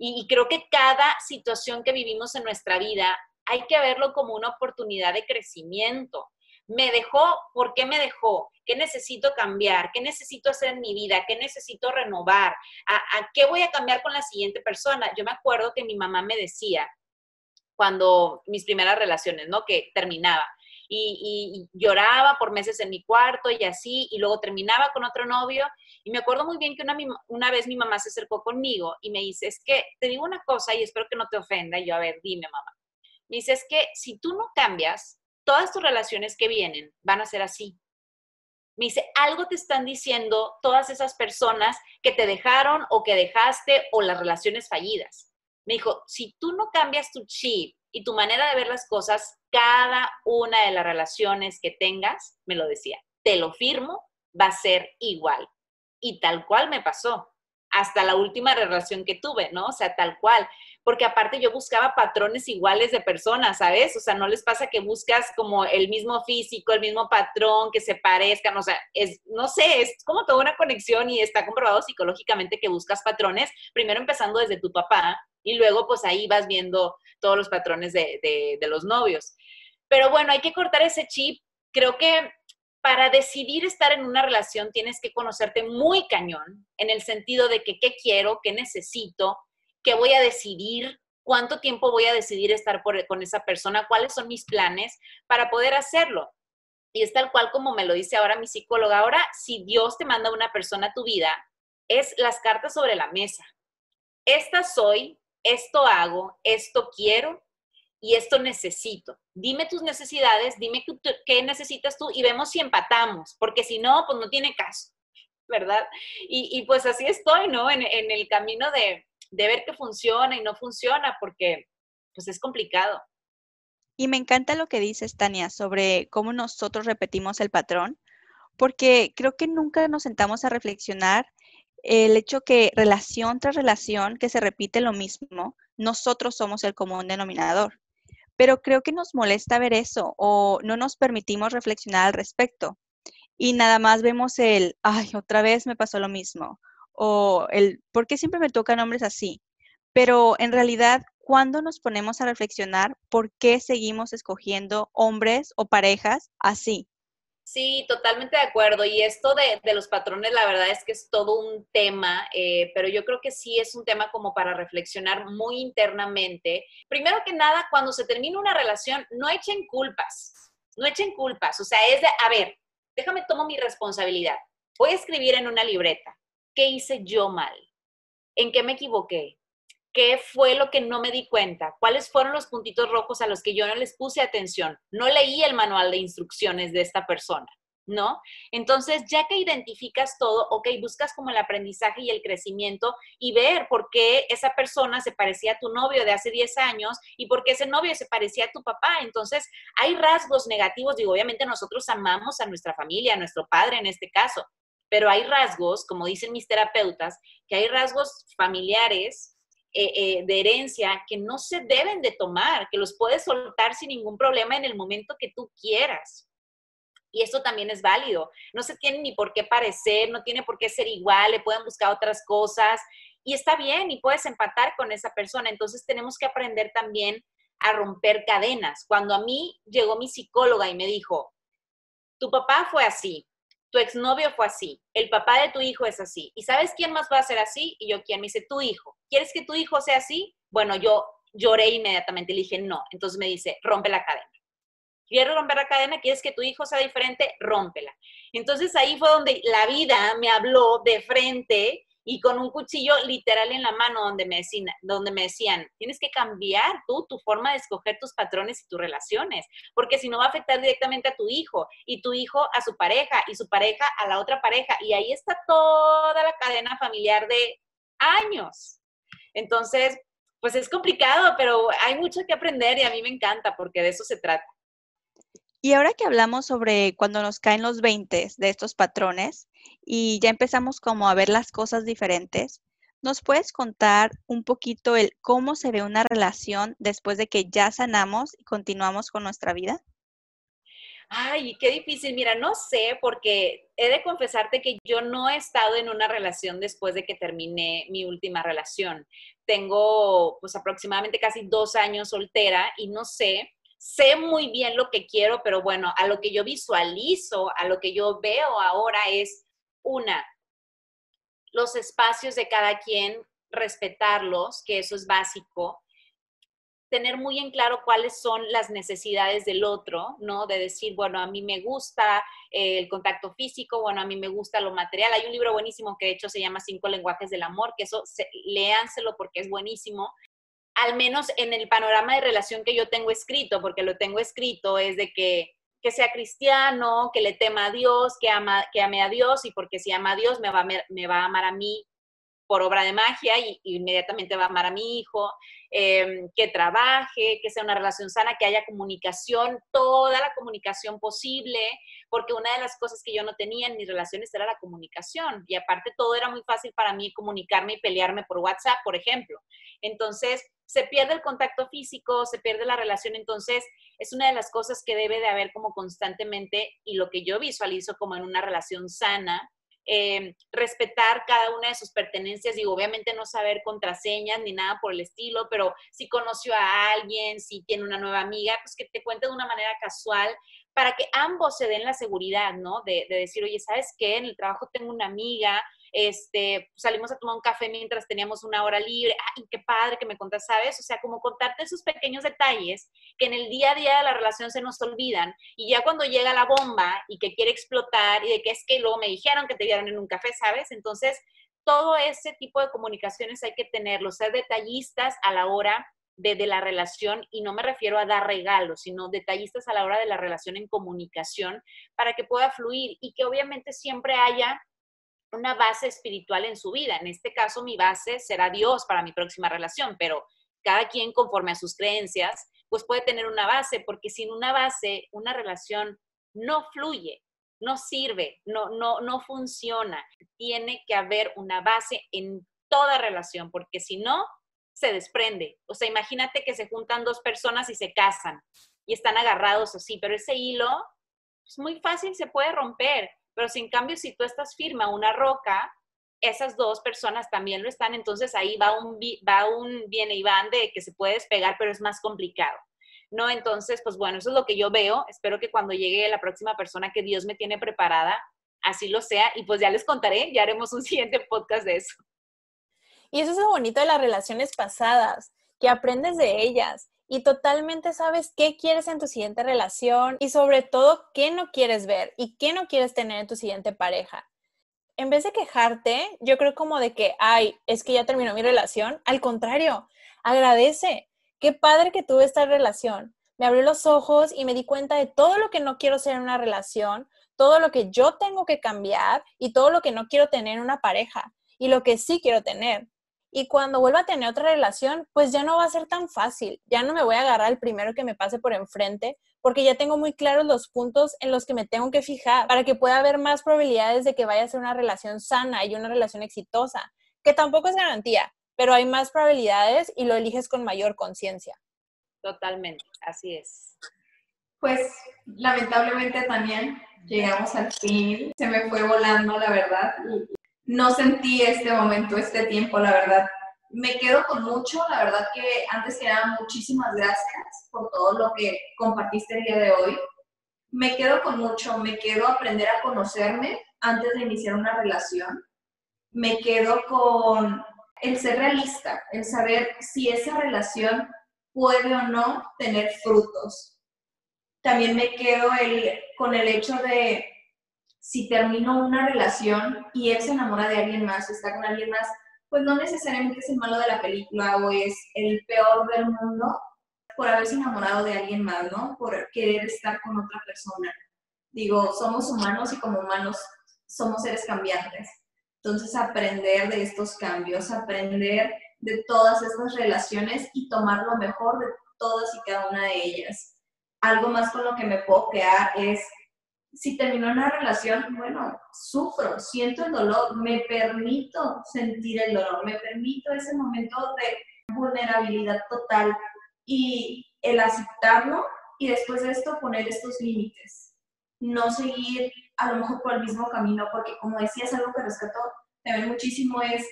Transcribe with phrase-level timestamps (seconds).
[0.00, 4.48] y creo que cada situación que vivimos en nuestra vida hay que verlo como una
[4.48, 6.28] oportunidad de crecimiento
[6.68, 7.20] me dejó,
[7.54, 8.50] ¿por qué me dejó?
[8.64, 9.90] ¿Qué necesito cambiar?
[9.92, 11.24] ¿Qué necesito hacer en mi vida?
[11.26, 12.54] ¿Qué necesito renovar?
[12.86, 15.10] ¿A, qué voy a cambiar con la siguiente persona?
[15.16, 16.86] Yo me acuerdo que mi mamá me decía,
[17.74, 19.64] cuando mis primeras relaciones, ¿no?
[19.66, 20.46] Que terminaba.
[20.90, 25.66] Y, lloraba por meses en mi cuarto y así, y luego terminaba con otro novio.
[26.04, 26.82] Y me acuerdo muy bien que
[27.28, 30.42] una, vez mi mamá se acercó conmigo y me dice, es que te digo una
[30.44, 31.78] cosa y espero que no te ofenda.
[31.78, 32.76] Yo, a ver, dime, mamá.
[33.28, 35.17] Me dice, es que si tú no cambias,
[35.48, 37.80] todas tus relaciones que vienen van a ser así.
[38.76, 43.88] Me dice, algo te están diciendo todas esas personas que te dejaron o que dejaste
[43.92, 45.32] o las relaciones fallidas.
[45.66, 49.38] Me dijo, si tú no cambias tu chip y tu manera de ver las cosas,
[49.50, 54.04] cada una de las relaciones que tengas, me lo decía, te lo firmo,
[54.38, 55.48] va a ser igual.
[55.98, 57.32] Y tal cual me pasó,
[57.70, 59.66] hasta la última relación que tuve, ¿no?
[59.66, 60.48] O sea, tal cual
[60.88, 63.94] porque aparte yo buscaba patrones iguales de personas, ¿sabes?
[63.94, 67.82] O sea, no les pasa que buscas como el mismo físico, el mismo patrón, que
[67.82, 71.82] se parezcan, o sea, es, no sé, es como toda una conexión y está comprobado
[71.82, 76.96] psicológicamente que buscas patrones, primero empezando desde tu papá y luego pues ahí vas viendo
[77.20, 79.36] todos los patrones de, de, de los novios.
[79.88, 81.42] Pero bueno, hay que cortar ese chip.
[81.70, 82.32] Creo que
[82.80, 87.62] para decidir estar en una relación tienes que conocerte muy cañón, en el sentido de
[87.62, 89.36] que qué quiero, qué necesito,
[89.82, 94.28] qué voy a decidir, cuánto tiempo voy a decidir estar con esa persona, cuáles son
[94.28, 96.30] mis planes para poder hacerlo.
[96.94, 99.00] Y es tal cual como me lo dice ahora mi psicóloga.
[99.00, 101.30] Ahora, si Dios te manda una persona a tu vida,
[101.88, 103.44] es las cartas sobre la mesa.
[104.26, 107.42] Esta soy, esto hago, esto quiero
[108.00, 109.18] y esto necesito.
[109.34, 110.84] Dime tus necesidades, dime
[111.26, 114.90] qué necesitas tú y vemos si empatamos, porque si no, pues no tiene caso,
[115.48, 115.86] ¿verdad?
[116.28, 117.70] Y, pues así estoy, ¿no?
[117.70, 121.66] en el camino de, de ver qué funciona y no funciona, porque
[122.14, 123.00] pues es complicado.
[123.96, 127.98] Y me encanta lo que dices, Tania, sobre cómo nosotros repetimos el patrón,
[128.56, 131.26] porque creo que nunca nos sentamos a reflexionar
[131.82, 137.06] el hecho que relación tras relación, que se repite lo mismo, nosotros somos el común
[137.06, 137.80] denominador.
[138.38, 142.78] Pero creo que nos molesta ver eso o no nos permitimos reflexionar al respecto.
[143.36, 146.60] Y nada más vemos el, ay, otra vez me pasó lo mismo,
[146.92, 149.42] o el por qué siempre me tocan hombres así.
[149.92, 156.30] Pero en realidad, cuando nos ponemos a reflexionar por qué seguimos escogiendo hombres o parejas
[156.38, 156.88] así?
[157.50, 158.84] Sí, totalmente de acuerdo.
[158.84, 162.70] Y esto de, de, los patrones, la verdad es que es todo un tema, eh,
[162.74, 166.66] pero yo creo que sí es un tema como para reflexionar muy internamente.
[166.88, 170.34] Primero que nada, cuando se termina una relación, no echen culpas,
[170.76, 171.58] no echen culpas.
[171.58, 172.54] O sea, es de, a ver,
[172.94, 174.36] déjame tomo mi responsabilidad.
[174.78, 176.14] Voy a escribir en una libreta.
[176.54, 177.56] ¿Qué hice yo mal?
[178.36, 179.37] ¿En qué me equivoqué?
[179.98, 181.74] ¿Qué fue lo que no me di cuenta?
[181.80, 184.78] ¿Cuáles fueron los puntitos rojos a los que yo no les puse atención?
[184.92, 187.48] No leí el manual de instrucciones de esta persona,
[187.84, 188.20] ¿no?
[188.52, 193.66] Entonces, ya que identificas todo, ok, buscas como el aprendizaje y el crecimiento y ver
[193.68, 197.42] por qué esa persona se parecía a tu novio de hace 10 años y por
[197.42, 198.98] qué ese novio se parecía a tu papá.
[199.02, 203.86] Entonces, hay rasgos negativos, digo, obviamente nosotros amamos a nuestra familia, a nuestro padre en
[203.86, 204.46] este caso,
[204.88, 209.34] pero hay rasgos, como dicen mis terapeutas, que hay rasgos familiares
[209.74, 213.88] eh, eh, de herencia que no se deben de tomar, que los puedes soltar sin
[213.88, 216.28] ningún problema en el momento que tú quieras.
[217.10, 218.30] Y eso también es válido.
[218.52, 221.64] No se tiene ni por qué parecer, no tiene por qué ser igual, le pueden
[221.64, 222.80] buscar otras cosas
[223.24, 225.50] y está bien y puedes empatar con esa persona.
[225.50, 227.22] Entonces tenemos que aprender también
[227.60, 228.84] a romper cadenas.
[228.86, 231.32] Cuando a mí llegó mi psicóloga y me dijo,
[232.18, 233.26] tu papá fue así,
[233.70, 236.32] tu exnovio fue así, el papá de tu hijo es así.
[236.34, 237.76] ¿Y sabes quién más va a ser así?
[237.78, 238.20] Y yo, ¿quién?
[238.20, 238.97] Me dice, tu hijo.
[239.08, 240.36] ¿Quieres que tu hijo sea así?
[240.50, 242.82] Bueno, yo lloré inmediatamente, le dije, no.
[242.90, 244.30] Entonces me dice, rompe la cadena.
[245.06, 246.00] ¿Quieres romper la cadena?
[246.00, 247.34] ¿Quieres que tu hijo sea diferente?
[247.40, 247.94] Rómpela.
[248.32, 253.52] Entonces ahí fue donde la vida me habló de frente y con un cuchillo literal
[253.52, 257.52] en la mano donde me, decían, donde me decían, tienes que cambiar tú tu forma
[257.52, 261.16] de escoger tus patrones y tus relaciones, porque si no va a afectar directamente a
[261.16, 264.78] tu hijo y tu hijo a su pareja y su pareja a la otra pareja
[264.80, 267.60] y ahí está toda la cadena familiar de
[267.98, 268.77] años.
[269.38, 269.96] Entonces,
[270.40, 273.88] pues es complicado, pero hay mucho que aprender y a mí me encanta porque de
[273.88, 274.44] eso se trata.
[275.60, 279.48] Y ahora que hablamos sobre cuando nos caen los 20 de estos patrones
[279.84, 282.62] y ya empezamos como a ver las cosas diferentes,
[283.02, 287.72] ¿nos puedes contar un poquito el cómo se ve una relación después de que ya
[287.72, 289.82] sanamos y continuamos con nuestra vida?
[291.10, 292.14] Ay, qué difícil.
[292.14, 296.60] Mira, no sé, porque he de confesarte que yo no he estado en una relación
[296.60, 299.06] después de que terminé mi última relación.
[299.46, 305.06] Tengo pues aproximadamente casi dos años soltera y no sé sé muy bien lo que
[305.06, 309.46] quiero, pero bueno, a lo que yo visualizo, a lo que yo veo ahora es
[309.82, 310.26] una,
[311.52, 315.82] los espacios de cada quien, respetarlos, que eso es básico.
[316.88, 320.46] Tener muy en claro cuáles son las necesidades del otro, ¿no?
[320.46, 324.28] De decir, bueno, a mí me gusta eh, el contacto físico, bueno, a mí me
[324.28, 325.12] gusta lo material.
[325.12, 328.02] Hay un libro buenísimo que de hecho se llama Cinco lenguajes del amor, que eso,
[328.46, 330.12] léanselo porque es buenísimo.
[330.74, 334.78] Al menos en el panorama de relación que yo tengo escrito, porque lo tengo escrito,
[334.78, 339.00] es de que que sea cristiano, que le tema a Dios, que, ama, que ame
[339.00, 341.52] a Dios y porque si ama a Dios me va me va a amar a
[341.52, 341.86] mí
[342.48, 345.30] por obra de magia y, inmediatamente va a amar a mi hijo,
[345.70, 351.60] em, que trabaje, que sea una relación sana, que haya comunicación, toda la comunicación posible,
[352.08, 355.44] porque una de las cosas que yo no tenía en mis relaciones era la comunicación
[355.46, 359.38] y aparte todo era muy fácil para mí comunicarme y pelearme por WhatsApp, por ejemplo.
[359.82, 363.64] Entonces, se pierde el contacto físico, se pierde la relación, entonces
[363.98, 367.38] es una de las cosas que debe de haber como constantemente y lo que yo
[367.38, 369.50] visualizo como en una relación sana
[369.90, 374.92] eh, respetar cada una de sus pertenencias, digo, obviamente no saber contraseñas ni nada por
[374.92, 379.02] el estilo, pero si conoció a alguien, si tiene una nueva amiga, pues que te
[379.02, 380.28] cuente de una manera casual
[380.74, 382.82] para que ambos se den la seguridad, ¿no?
[382.84, 384.18] De, de decir, oye, ¿sabes qué?
[384.18, 385.62] En el trabajo tengo una amiga,
[385.92, 390.06] este, salimos a tomar un café mientras teníamos una hora libre, ay, qué padre que
[390.06, 390.78] me contas, ¿sabes?
[390.80, 394.14] O sea, como contarte esos pequeños detalles que en el día a día de la
[394.14, 398.30] relación se nos olvidan y ya cuando llega la bomba y que quiere explotar y
[398.30, 400.70] de que es que luego me dijeron que te dieron en un café, ¿sabes?
[400.70, 401.18] Entonces,
[401.64, 405.86] todo ese tipo de comunicaciones hay que tenerlo, ser detallistas a la hora
[406.16, 409.84] de, de, la relación, y no me refiero a dar regalos, sino detallistas a la
[409.84, 411.62] hora de la relación en comunicación
[411.94, 414.60] para que pueda fluir y que obviamente siempre haya
[415.32, 416.96] una base espiritual en su vida.
[416.96, 420.24] En este caso, mi base será Dios para mi próxima relación, pero
[420.64, 425.08] cada quien conforme a sus creencias, pues puede tener una base, porque sin una base,
[425.12, 425.98] una relación
[426.34, 427.22] no fluye,
[427.60, 430.04] no sirve, no, no, no funciona.
[430.36, 434.24] Tiene que haber una base en toda relación, porque si no,
[434.74, 435.58] se desprende.
[435.66, 438.40] O sea, imagínate que se juntan dos personas y se casan
[438.86, 443.10] y están agarrados así, pero ese hilo es pues, muy fácil, se puede romper.
[443.38, 445.72] Pero sin cambio, si tú estás firma una roca,
[446.20, 450.50] esas dos personas también lo están, entonces ahí va un, va un viene y van
[450.50, 452.58] de que se puede despegar, pero es más complicado.
[453.12, 453.30] ¿No?
[453.30, 455.04] Entonces, pues bueno, eso es lo que yo veo.
[455.06, 458.20] Espero que cuando llegue la próxima persona que Dios me tiene preparada,
[458.60, 459.30] así lo sea.
[459.36, 461.94] Y pues ya les contaré, ya haremos un siguiente podcast de eso.
[463.12, 467.92] Y eso es lo bonito de las relaciones pasadas, que aprendes de ellas y totalmente
[467.92, 472.36] sabes qué quieres en tu siguiente relación y sobre todo qué no quieres ver y
[472.36, 474.28] qué no quieres tener en tu siguiente pareja.
[474.96, 478.42] En vez de quejarte, yo creo como de que, ay, es que ya terminó mi
[478.42, 479.00] relación.
[479.04, 479.88] Al contrario,
[480.22, 481.08] agradece.
[481.38, 483.14] Qué padre que tuve esta relación.
[483.38, 486.16] Me abrió los ojos y me di cuenta de todo lo que no quiero ser
[486.16, 490.08] en una relación, todo lo que yo tengo que cambiar y todo lo que no
[490.08, 492.88] quiero tener en una pareja y lo que sí quiero tener.
[493.30, 496.62] Y cuando vuelva a tener otra relación, pues ya no va a ser tan fácil.
[496.66, 499.74] Ya no me voy a agarrar al primero que me pase por enfrente, porque ya
[499.74, 502.98] tengo muy claros los puntos en los que me tengo que fijar para que pueda
[502.98, 506.92] haber más probabilidades de que vaya a ser una relación sana y una relación exitosa,
[507.22, 511.54] que tampoco es garantía, pero hay más probabilidades y lo eliges con mayor conciencia.
[512.22, 513.78] Totalmente, así es.
[514.58, 514.90] Pues
[515.26, 519.94] lamentablemente también llegamos al fin, se me fue volando la verdad
[520.68, 523.26] no sentí este momento, este tiempo, la verdad.
[523.70, 528.32] Me quedo con mucho, la verdad que antes que nada, muchísimas gracias por todo lo
[528.36, 529.98] que compartiste el día de hoy.
[530.70, 535.42] Me quedo con mucho, me quedo aprender a conocerme antes de iniciar una relación.
[536.10, 537.64] Me quedo con
[538.02, 541.08] el ser realista, el saber si esa relación
[541.54, 543.78] puede o no tener frutos.
[544.62, 547.24] También me quedo el, con el hecho de
[548.08, 551.90] si termino una relación y él se enamora de alguien más o está con alguien
[551.90, 552.08] más,
[552.48, 556.58] pues no necesariamente es el malo de la película o es el peor del mundo
[557.18, 558.96] por haberse enamorado de alguien más, ¿no?
[558.98, 560.90] Por querer estar con otra persona.
[561.52, 563.36] Digo, somos humanos y como humanos
[563.84, 565.06] somos seres cambiantes.
[565.62, 571.66] Entonces, aprender de estos cambios, aprender de todas estas relaciones y tomar lo mejor de
[571.98, 573.54] todas y cada una de ellas.
[574.00, 576.00] Algo más con lo que me puedo quedar es
[576.78, 582.78] si terminó una relación, bueno, sufro, siento el dolor, me permito sentir el dolor, me
[582.78, 586.16] permito ese momento de vulnerabilidad total
[586.64, 588.44] y el aceptarlo
[588.78, 590.94] y después de esto poner estos límites.
[591.40, 595.38] No seguir a lo mejor por el mismo camino, porque como decías, algo que rescato
[595.82, 596.88] también muchísimo es,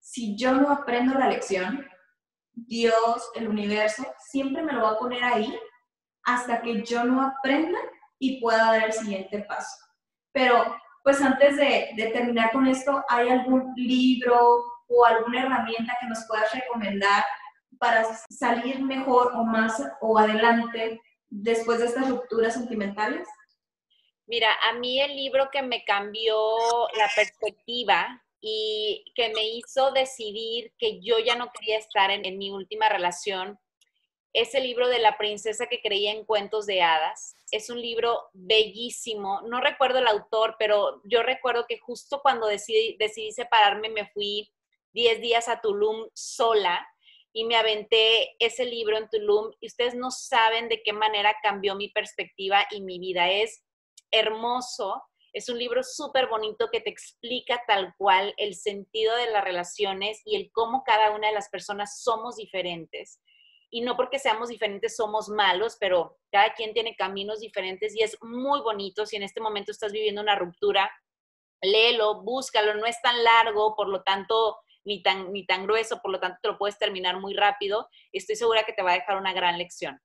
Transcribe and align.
si 0.00 0.36
yo 0.36 0.52
no 0.54 0.68
aprendo 0.68 1.14
la 1.14 1.28
lección, 1.28 1.86
Dios, 2.54 3.30
el 3.36 3.46
universo, 3.46 4.04
siempre 4.18 4.62
me 4.62 4.72
lo 4.72 4.82
va 4.82 4.90
a 4.92 4.98
poner 4.98 5.22
ahí 5.22 5.56
hasta 6.24 6.60
que 6.60 6.82
yo 6.82 7.04
no 7.04 7.22
aprenda 7.22 7.78
y 8.22 8.40
pueda 8.40 8.66
dar 8.66 8.84
el 8.84 8.92
siguiente 8.92 9.40
paso. 9.40 9.84
Pero 10.30 10.76
pues 11.02 11.20
antes 11.20 11.56
de, 11.56 12.10
terminar 12.12 12.52
con 12.52 12.68
esto, 12.68 13.04
¿hay 13.08 13.28
algún 13.28 13.72
libro 13.74 14.64
o 14.86 15.04
alguna 15.04 15.42
herramienta 15.42 15.98
que 16.00 16.06
nos 16.06 16.24
puedas 16.28 16.54
recomendar 16.54 17.24
para 17.80 18.04
salir 18.30 18.80
mejor 18.80 19.32
o 19.34 19.42
más 19.42 19.82
o 20.00 20.16
adelante 20.16 21.00
después 21.30 21.80
de 21.80 21.86
estas 21.86 22.08
rupturas 22.08 22.54
sentimentales? 22.54 23.26
Mira, 24.26 24.50
a 24.70 24.74
mí 24.74 25.00
el 25.00 25.16
libro 25.16 25.48
que 25.50 25.62
me 25.62 25.84
cambió 25.84 26.36
la 26.96 27.10
perspectiva 27.16 28.22
y 28.40 29.04
que 29.16 29.32
me 29.34 29.48
hizo 29.48 29.90
decidir 29.90 30.72
que 30.78 31.00
yo 31.02 31.18
ya 31.18 31.34
no 31.34 31.50
quería 31.50 31.78
estar 31.78 32.12
en, 32.12 32.24
en 32.24 32.38
mi 32.38 32.52
última 32.52 32.88
relación 32.88 33.58
es 34.32 34.54
el 34.54 34.62
libro 34.62 34.88
de 34.88 35.00
la 35.00 35.18
princesa 35.18 35.66
que 35.66 35.80
creía 35.80 36.12
en 36.12 36.24
cuentos 36.24 36.66
de 36.66 36.82
hadas. 36.82 37.36
Es 37.52 37.68
un 37.68 37.80
libro 37.80 38.30
bellísimo. 38.32 39.42
No 39.42 39.60
recuerdo 39.60 39.98
el 39.98 40.08
autor, 40.08 40.56
pero 40.58 41.02
yo 41.04 41.22
recuerdo 41.22 41.66
que 41.68 41.78
justo 41.78 42.20
cuando 42.22 42.46
decidí, 42.46 42.96
decidí 42.98 43.30
separarme 43.30 43.90
me 43.90 44.08
fui 44.08 44.50
10 44.94 45.20
días 45.20 45.48
a 45.48 45.60
Tulum 45.60 46.08
sola 46.14 46.86
y 47.34 47.44
me 47.44 47.56
aventé 47.56 48.36
ese 48.38 48.64
libro 48.64 48.96
en 48.96 49.08
Tulum 49.10 49.52
y 49.60 49.66
ustedes 49.66 49.94
no 49.94 50.10
saben 50.10 50.70
de 50.70 50.82
qué 50.82 50.94
manera 50.94 51.36
cambió 51.42 51.74
mi 51.74 51.90
perspectiva 51.90 52.66
y 52.70 52.80
mi 52.80 52.98
vida. 52.98 53.30
Es 53.30 53.62
hermoso. 54.10 55.02
Es 55.34 55.50
un 55.50 55.58
libro 55.58 55.82
súper 55.82 56.28
bonito 56.28 56.70
que 56.72 56.80
te 56.80 56.88
explica 56.88 57.62
tal 57.66 57.94
cual 57.98 58.32
el 58.38 58.54
sentido 58.54 59.14
de 59.16 59.30
las 59.30 59.44
relaciones 59.44 60.22
y 60.24 60.36
el 60.36 60.50
cómo 60.52 60.84
cada 60.84 61.10
una 61.10 61.28
de 61.28 61.34
las 61.34 61.50
personas 61.50 62.02
somos 62.02 62.36
diferentes 62.36 63.20
y 63.72 63.80
no 63.80 63.96
porque 63.96 64.18
seamos 64.18 64.50
diferentes 64.50 64.94
somos 64.94 65.30
malos, 65.30 65.78
pero 65.80 66.18
cada 66.30 66.52
quien 66.52 66.74
tiene 66.74 66.94
caminos 66.94 67.40
diferentes 67.40 67.96
y 67.96 68.02
es 68.02 68.18
muy 68.20 68.60
bonito. 68.60 69.06
Si 69.06 69.16
en 69.16 69.22
este 69.22 69.40
momento 69.40 69.72
estás 69.72 69.92
viviendo 69.92 70.20
una 70.20 70.36
ruptura, 70.36 70.90
léelo, 71.62 72.22
búscalo, 72.22 72.74
no 72.74 72.84
es 72.84 73.00
tan 73.00 73.24
largo, 73.24 73.74
por 73.74 73.88
lo 73.88 74.02
tanto, 74.02 74.58
ni 74.84 75.02
tan, 75.02 75.32
ni 75.32 75.46
tan 75.46 75.64
grueso, 75.64 76.02
por 76.02 76.12
lo 76.12 76.20
tanto, 76.20 76.38
te 76.42 76.48
lo 76.48 76.58
puedes 76.58 76.78
terminar 76.78 77.18
muy 77.18 77.32
rápido. 77.32 77.88
Estoy 78.12 78.36
segura 78.36 78.64
que 78.64 78.74
te 78.74 78.82
va 78.82 78.90
a 78.90 78.96
dejar 78.96 79.16
una 79.16 79.32
gran 79.32 79.56
lección. 79.56 79.98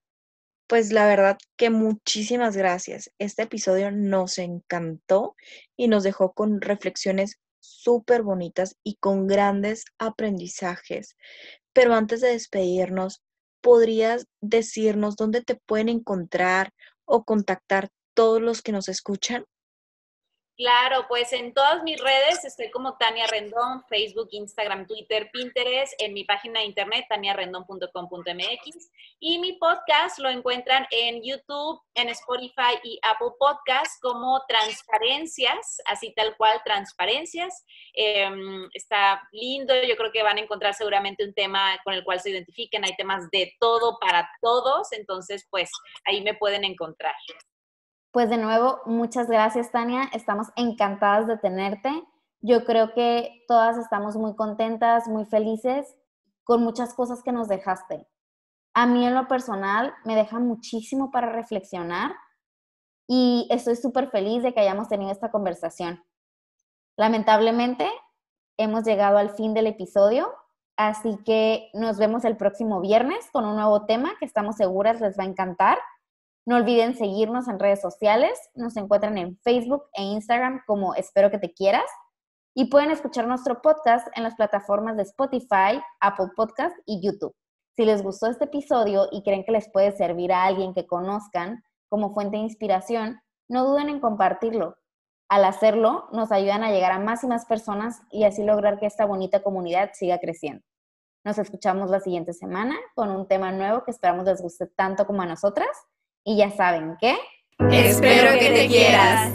Pues 0.67 0.93
la 0.93 1.05
verdad 1.05 1.37
que 1.57 1.69
muchísimas 1.69 2.55
gracias. 2.55 3.11
Este 3.19 3.43
episodio 3.43 3.91
nos 3.91 4.37
encantó 4.37 5.35
y 5.75 5.89
nos 5.89 6.03
dejó 6.03 6.31
con 6.31 6.61
reflexiones 6.61 7.41
súper 7.59 8.23
bonitas 8.23 8.77
y 8.81 8.95
con 8.95 9.27
grandes 9.27 9.83
aprendizajes. 9.97 11.17
Pero 11.73 11.93
antes 11.93 12.21
de 12.21 12.29
despedirnos, 12.29 13.21
¿podrías 13.61 14.25
decirnos 14.41 15.15
dónde 15.15 15.41
te 15.43 15.55
pueden 15.55 15.89
encontrar 15.89 16.71
o 17.05 17.23
contactar 17.23 17.89
todos 18.15 18.41
los 18.41 18.61
que 18.61 18.71
nos 18.71 18.89
escuchan? 18.89 19.45
Claro, 20.57 21.05
pues 21.07 21.31
en 21.33 21.53
todas 21.53 21.83
mis 21.83 22.01
redes 22.01 22.43
estoy 22.43 22.71
como 22.71 22.97
Tania 22.97 23.27
Rendón, 23.27 23.83
Facebook, 23.87 24.29
Instagram, 24.31 24.87
Twitter, 24.87 25.29
Pinterest, 25.31 25.93
en 26.01 26.15
mi 26.15 26.23
página 26.23 26.61
de 26.61 26.65
internet 26.65 27.05
taniarendón.com.mx 27.07 28.91
y 29.19 29.37
mi 29.37 29.53
podcast 29.53 30.17
lo 30.17 30.29
encuentran 30.29 30.87
en 30.89 31.21
YouTube, 31.23 31.79
en 31.93 32.09
Spotify 32.09 32.79
y 32.83 32.99
Apple 33.03 33.33
Podcasts 33.37 33.99
como 34.01 34.43
Transparencias, 34.47 35.79
así 35.85 36.11
tal 36.15 36.35
cual, 36.37 36.59
Transparencias. 36.65 37.63
Em, 37.93 38.67
está 38.73 39.21
lindo, 39.33 39.75
yo 39.83 39.95
creo 39.95 40.11
que 40.11 40.23
van 40.23 40.37
a 40.37 40.41
encontrar 40.41 40.73
seguramente 40.73 41.23
un 41.23 41.35
tema 41.35 41.77
con 41.83 41.93
el 41.93 42.03
cual 42.03 42.19
se 42.19 42.31
identifiquen, 42.31 42.83
hay 42.83 42.95
temas 42.95 43.29
de 43.29 43.53
todo 43.59 43.99
para 43.99 44.27
todos, 44.41 44.91
entonces 44.91 45.45
pues 45.51 45.69
ahí 46.05 46.21
me 46.21 46.33
pueden 46.33 46.63
encontrar. 46.63 47.13
Pues 48.11 48.29
de 48.29 48.37
nuevo, 48.37 48.79
muchas 48.85 49.27
gracias 49.27 49.71
Tania, 49.71 50.09
estamos 50.13 50.47
encantadas 50.55 51.27
de 51.27 51.37
tenerte. 51.37 51.91
Yo 52.41 52.63
creo 52.65 52.93
que 52.93 53.43
todas 53.47 53.77
estamos 53.77 54.15
muy 54.15 54.35
contentas, 54.35 55.07
muy 55.07 55.25
felices 55.25 55.95
con 56.43 56.63
muchas 56.63 56.93
cosas 56.93 57.21
que 57.21 57.31
nos 57.31 57.47
dejaste. 57.47 58.07
A 58.73 58.85
mí 58.85 59.05
en 59.05 59.15
lo 59.15 59.27
personal 59.27 59.93
me 60.05 60.15
deja 60.15 60.39
muchísimo 60.39 61.11
para 61.11 61.29
reflexionar 61.29 62.15
y 63.07 63.47
estoy 63.49 63.75
súper 63.75 64.09
feliz 64.09 64.43
de 64.43 64.53
que 64.53 64.59
hayamos 64.61 64.87
tenido 64.87 65.11
esta 65.11 65.31
conversación. 65.31 66.03
Lamentablemente, 66.95 67.89
hemos 68.57 68.83
llegado 68.83 69.17
al 69.17 69.31
fin 69.31 69.53
del 69.53 69.67
episodio, 69.67 70.33
así 70.75 71.17
que 71.25 71.69
nos 71.73 71.97
vemos 71.97 72.25
el 72.25 72.37
próximo 72.37 72.81
viernes 72.81 73.29
con 73.31 73.45
un 73.45 73.55
nuevo 73.55 73.85
tema 73.85 74.13
que 74.19 74.25
estamos 74.25 74.55
seguras 74.57 75.01
les 75.01 75.17
va 75.17 75.23
a 75.23 75.27
encantar. 75.27 75.77
No 76.47 76.55
olviden 76.55 76.95
seguirnos 76.95 77.49
en 77.49 77.59
redes 77.59 77.81
sociales. 77.81 78.39
Nos 78.55 78.77
encuentran 78.77 79.17
en 79.17 79.37
Facebook 79.39 79.83
e 79.91 80.01
Instagram 80.01 80.61
como 80.65 80.95
Espero 80.95 81.29
que 81.29 81.39
te 81.39 81.53
quieras. 81.53 81.83
Y 82.55 82.69
pueden 82.69 82.89
escuchar 82.89 83.27
nuestro 83.27 83.61
podcast 83.61 84.07
en 84.15 84.23
las 84.23 84.35
plataformas 84.35 84.95
de 84.95 85.03
Spotify, 85.03 85.81
Apple 85.99 86.29
Podcast 86.37 86.73
y 86.85 87.05
YouTube. 87.05 87.35
Si 87.75 87.83
les 87.83 88.01
gustó 88.01 88.27
este 88.27 88.45
episodio 88.45 89.09
y 89.11 89.23
creen 89.23 89.43
que 89.43 89.51
les 89.51 89.69
puede 89.69 89.91
servir 89.91 90.31
a 90.31 90.45
alguien 90.45 90.73
que 90.73 90.87
conozcan 90.87 91.65
como 91.89 92.13
fuente 92.13 92.37
de 92.37 92.43
inspiración, 92.43 93.19
no 93.49 93.65
duden 93.65 93.89
en 93.89 93.99
compartirlo. 93.99 94.77
Al 95.27 95.43
hacerlo, 95.43 96.07
nos 96.13 96.31
ayudan 96.31 96.63
a 96.63 96.71
llegar 96.71 96.93
a 96.93 96.99
más 96.99 97.25
y 97.25 97.27
más 97.27 97.45
personas 97.45 97.99
y 98.09 98.23
así 98.23 98.45
lograr 98.45 98.79
que 98.79 98.85
esta 98.85 99.05
bonita 99.05 99.43
comunidad 99.43 99.89
siga 99.95 100.17
creciendo. 100.19 100.63
Nos 101.25 101.39
escuchamos 101.39 101.89
la 101.89 101.99
siguiente 101.99 102.31
semana 102.31 102.73
con 102.95 103.11
un 103.11 103.27
tema 103.27 103.51
nuevo 103.51 103.83
que 103.83 103.91
esperamos 103.91 104.25
les 104.25 104.41
guste 104.41 104.67
tanto 104.67 105.05
como 105.05 105.23
a 105.23 105.25
nosotras. 105.25 105.67
Y 106.29 106.35
ya 106.35 106.51
saben 106.51 106.97
qué. 106.99 107.15
Espero 107.71 108.37
que 108.37 108.49
te 108.49 108.67
quieras. 108.67 109.31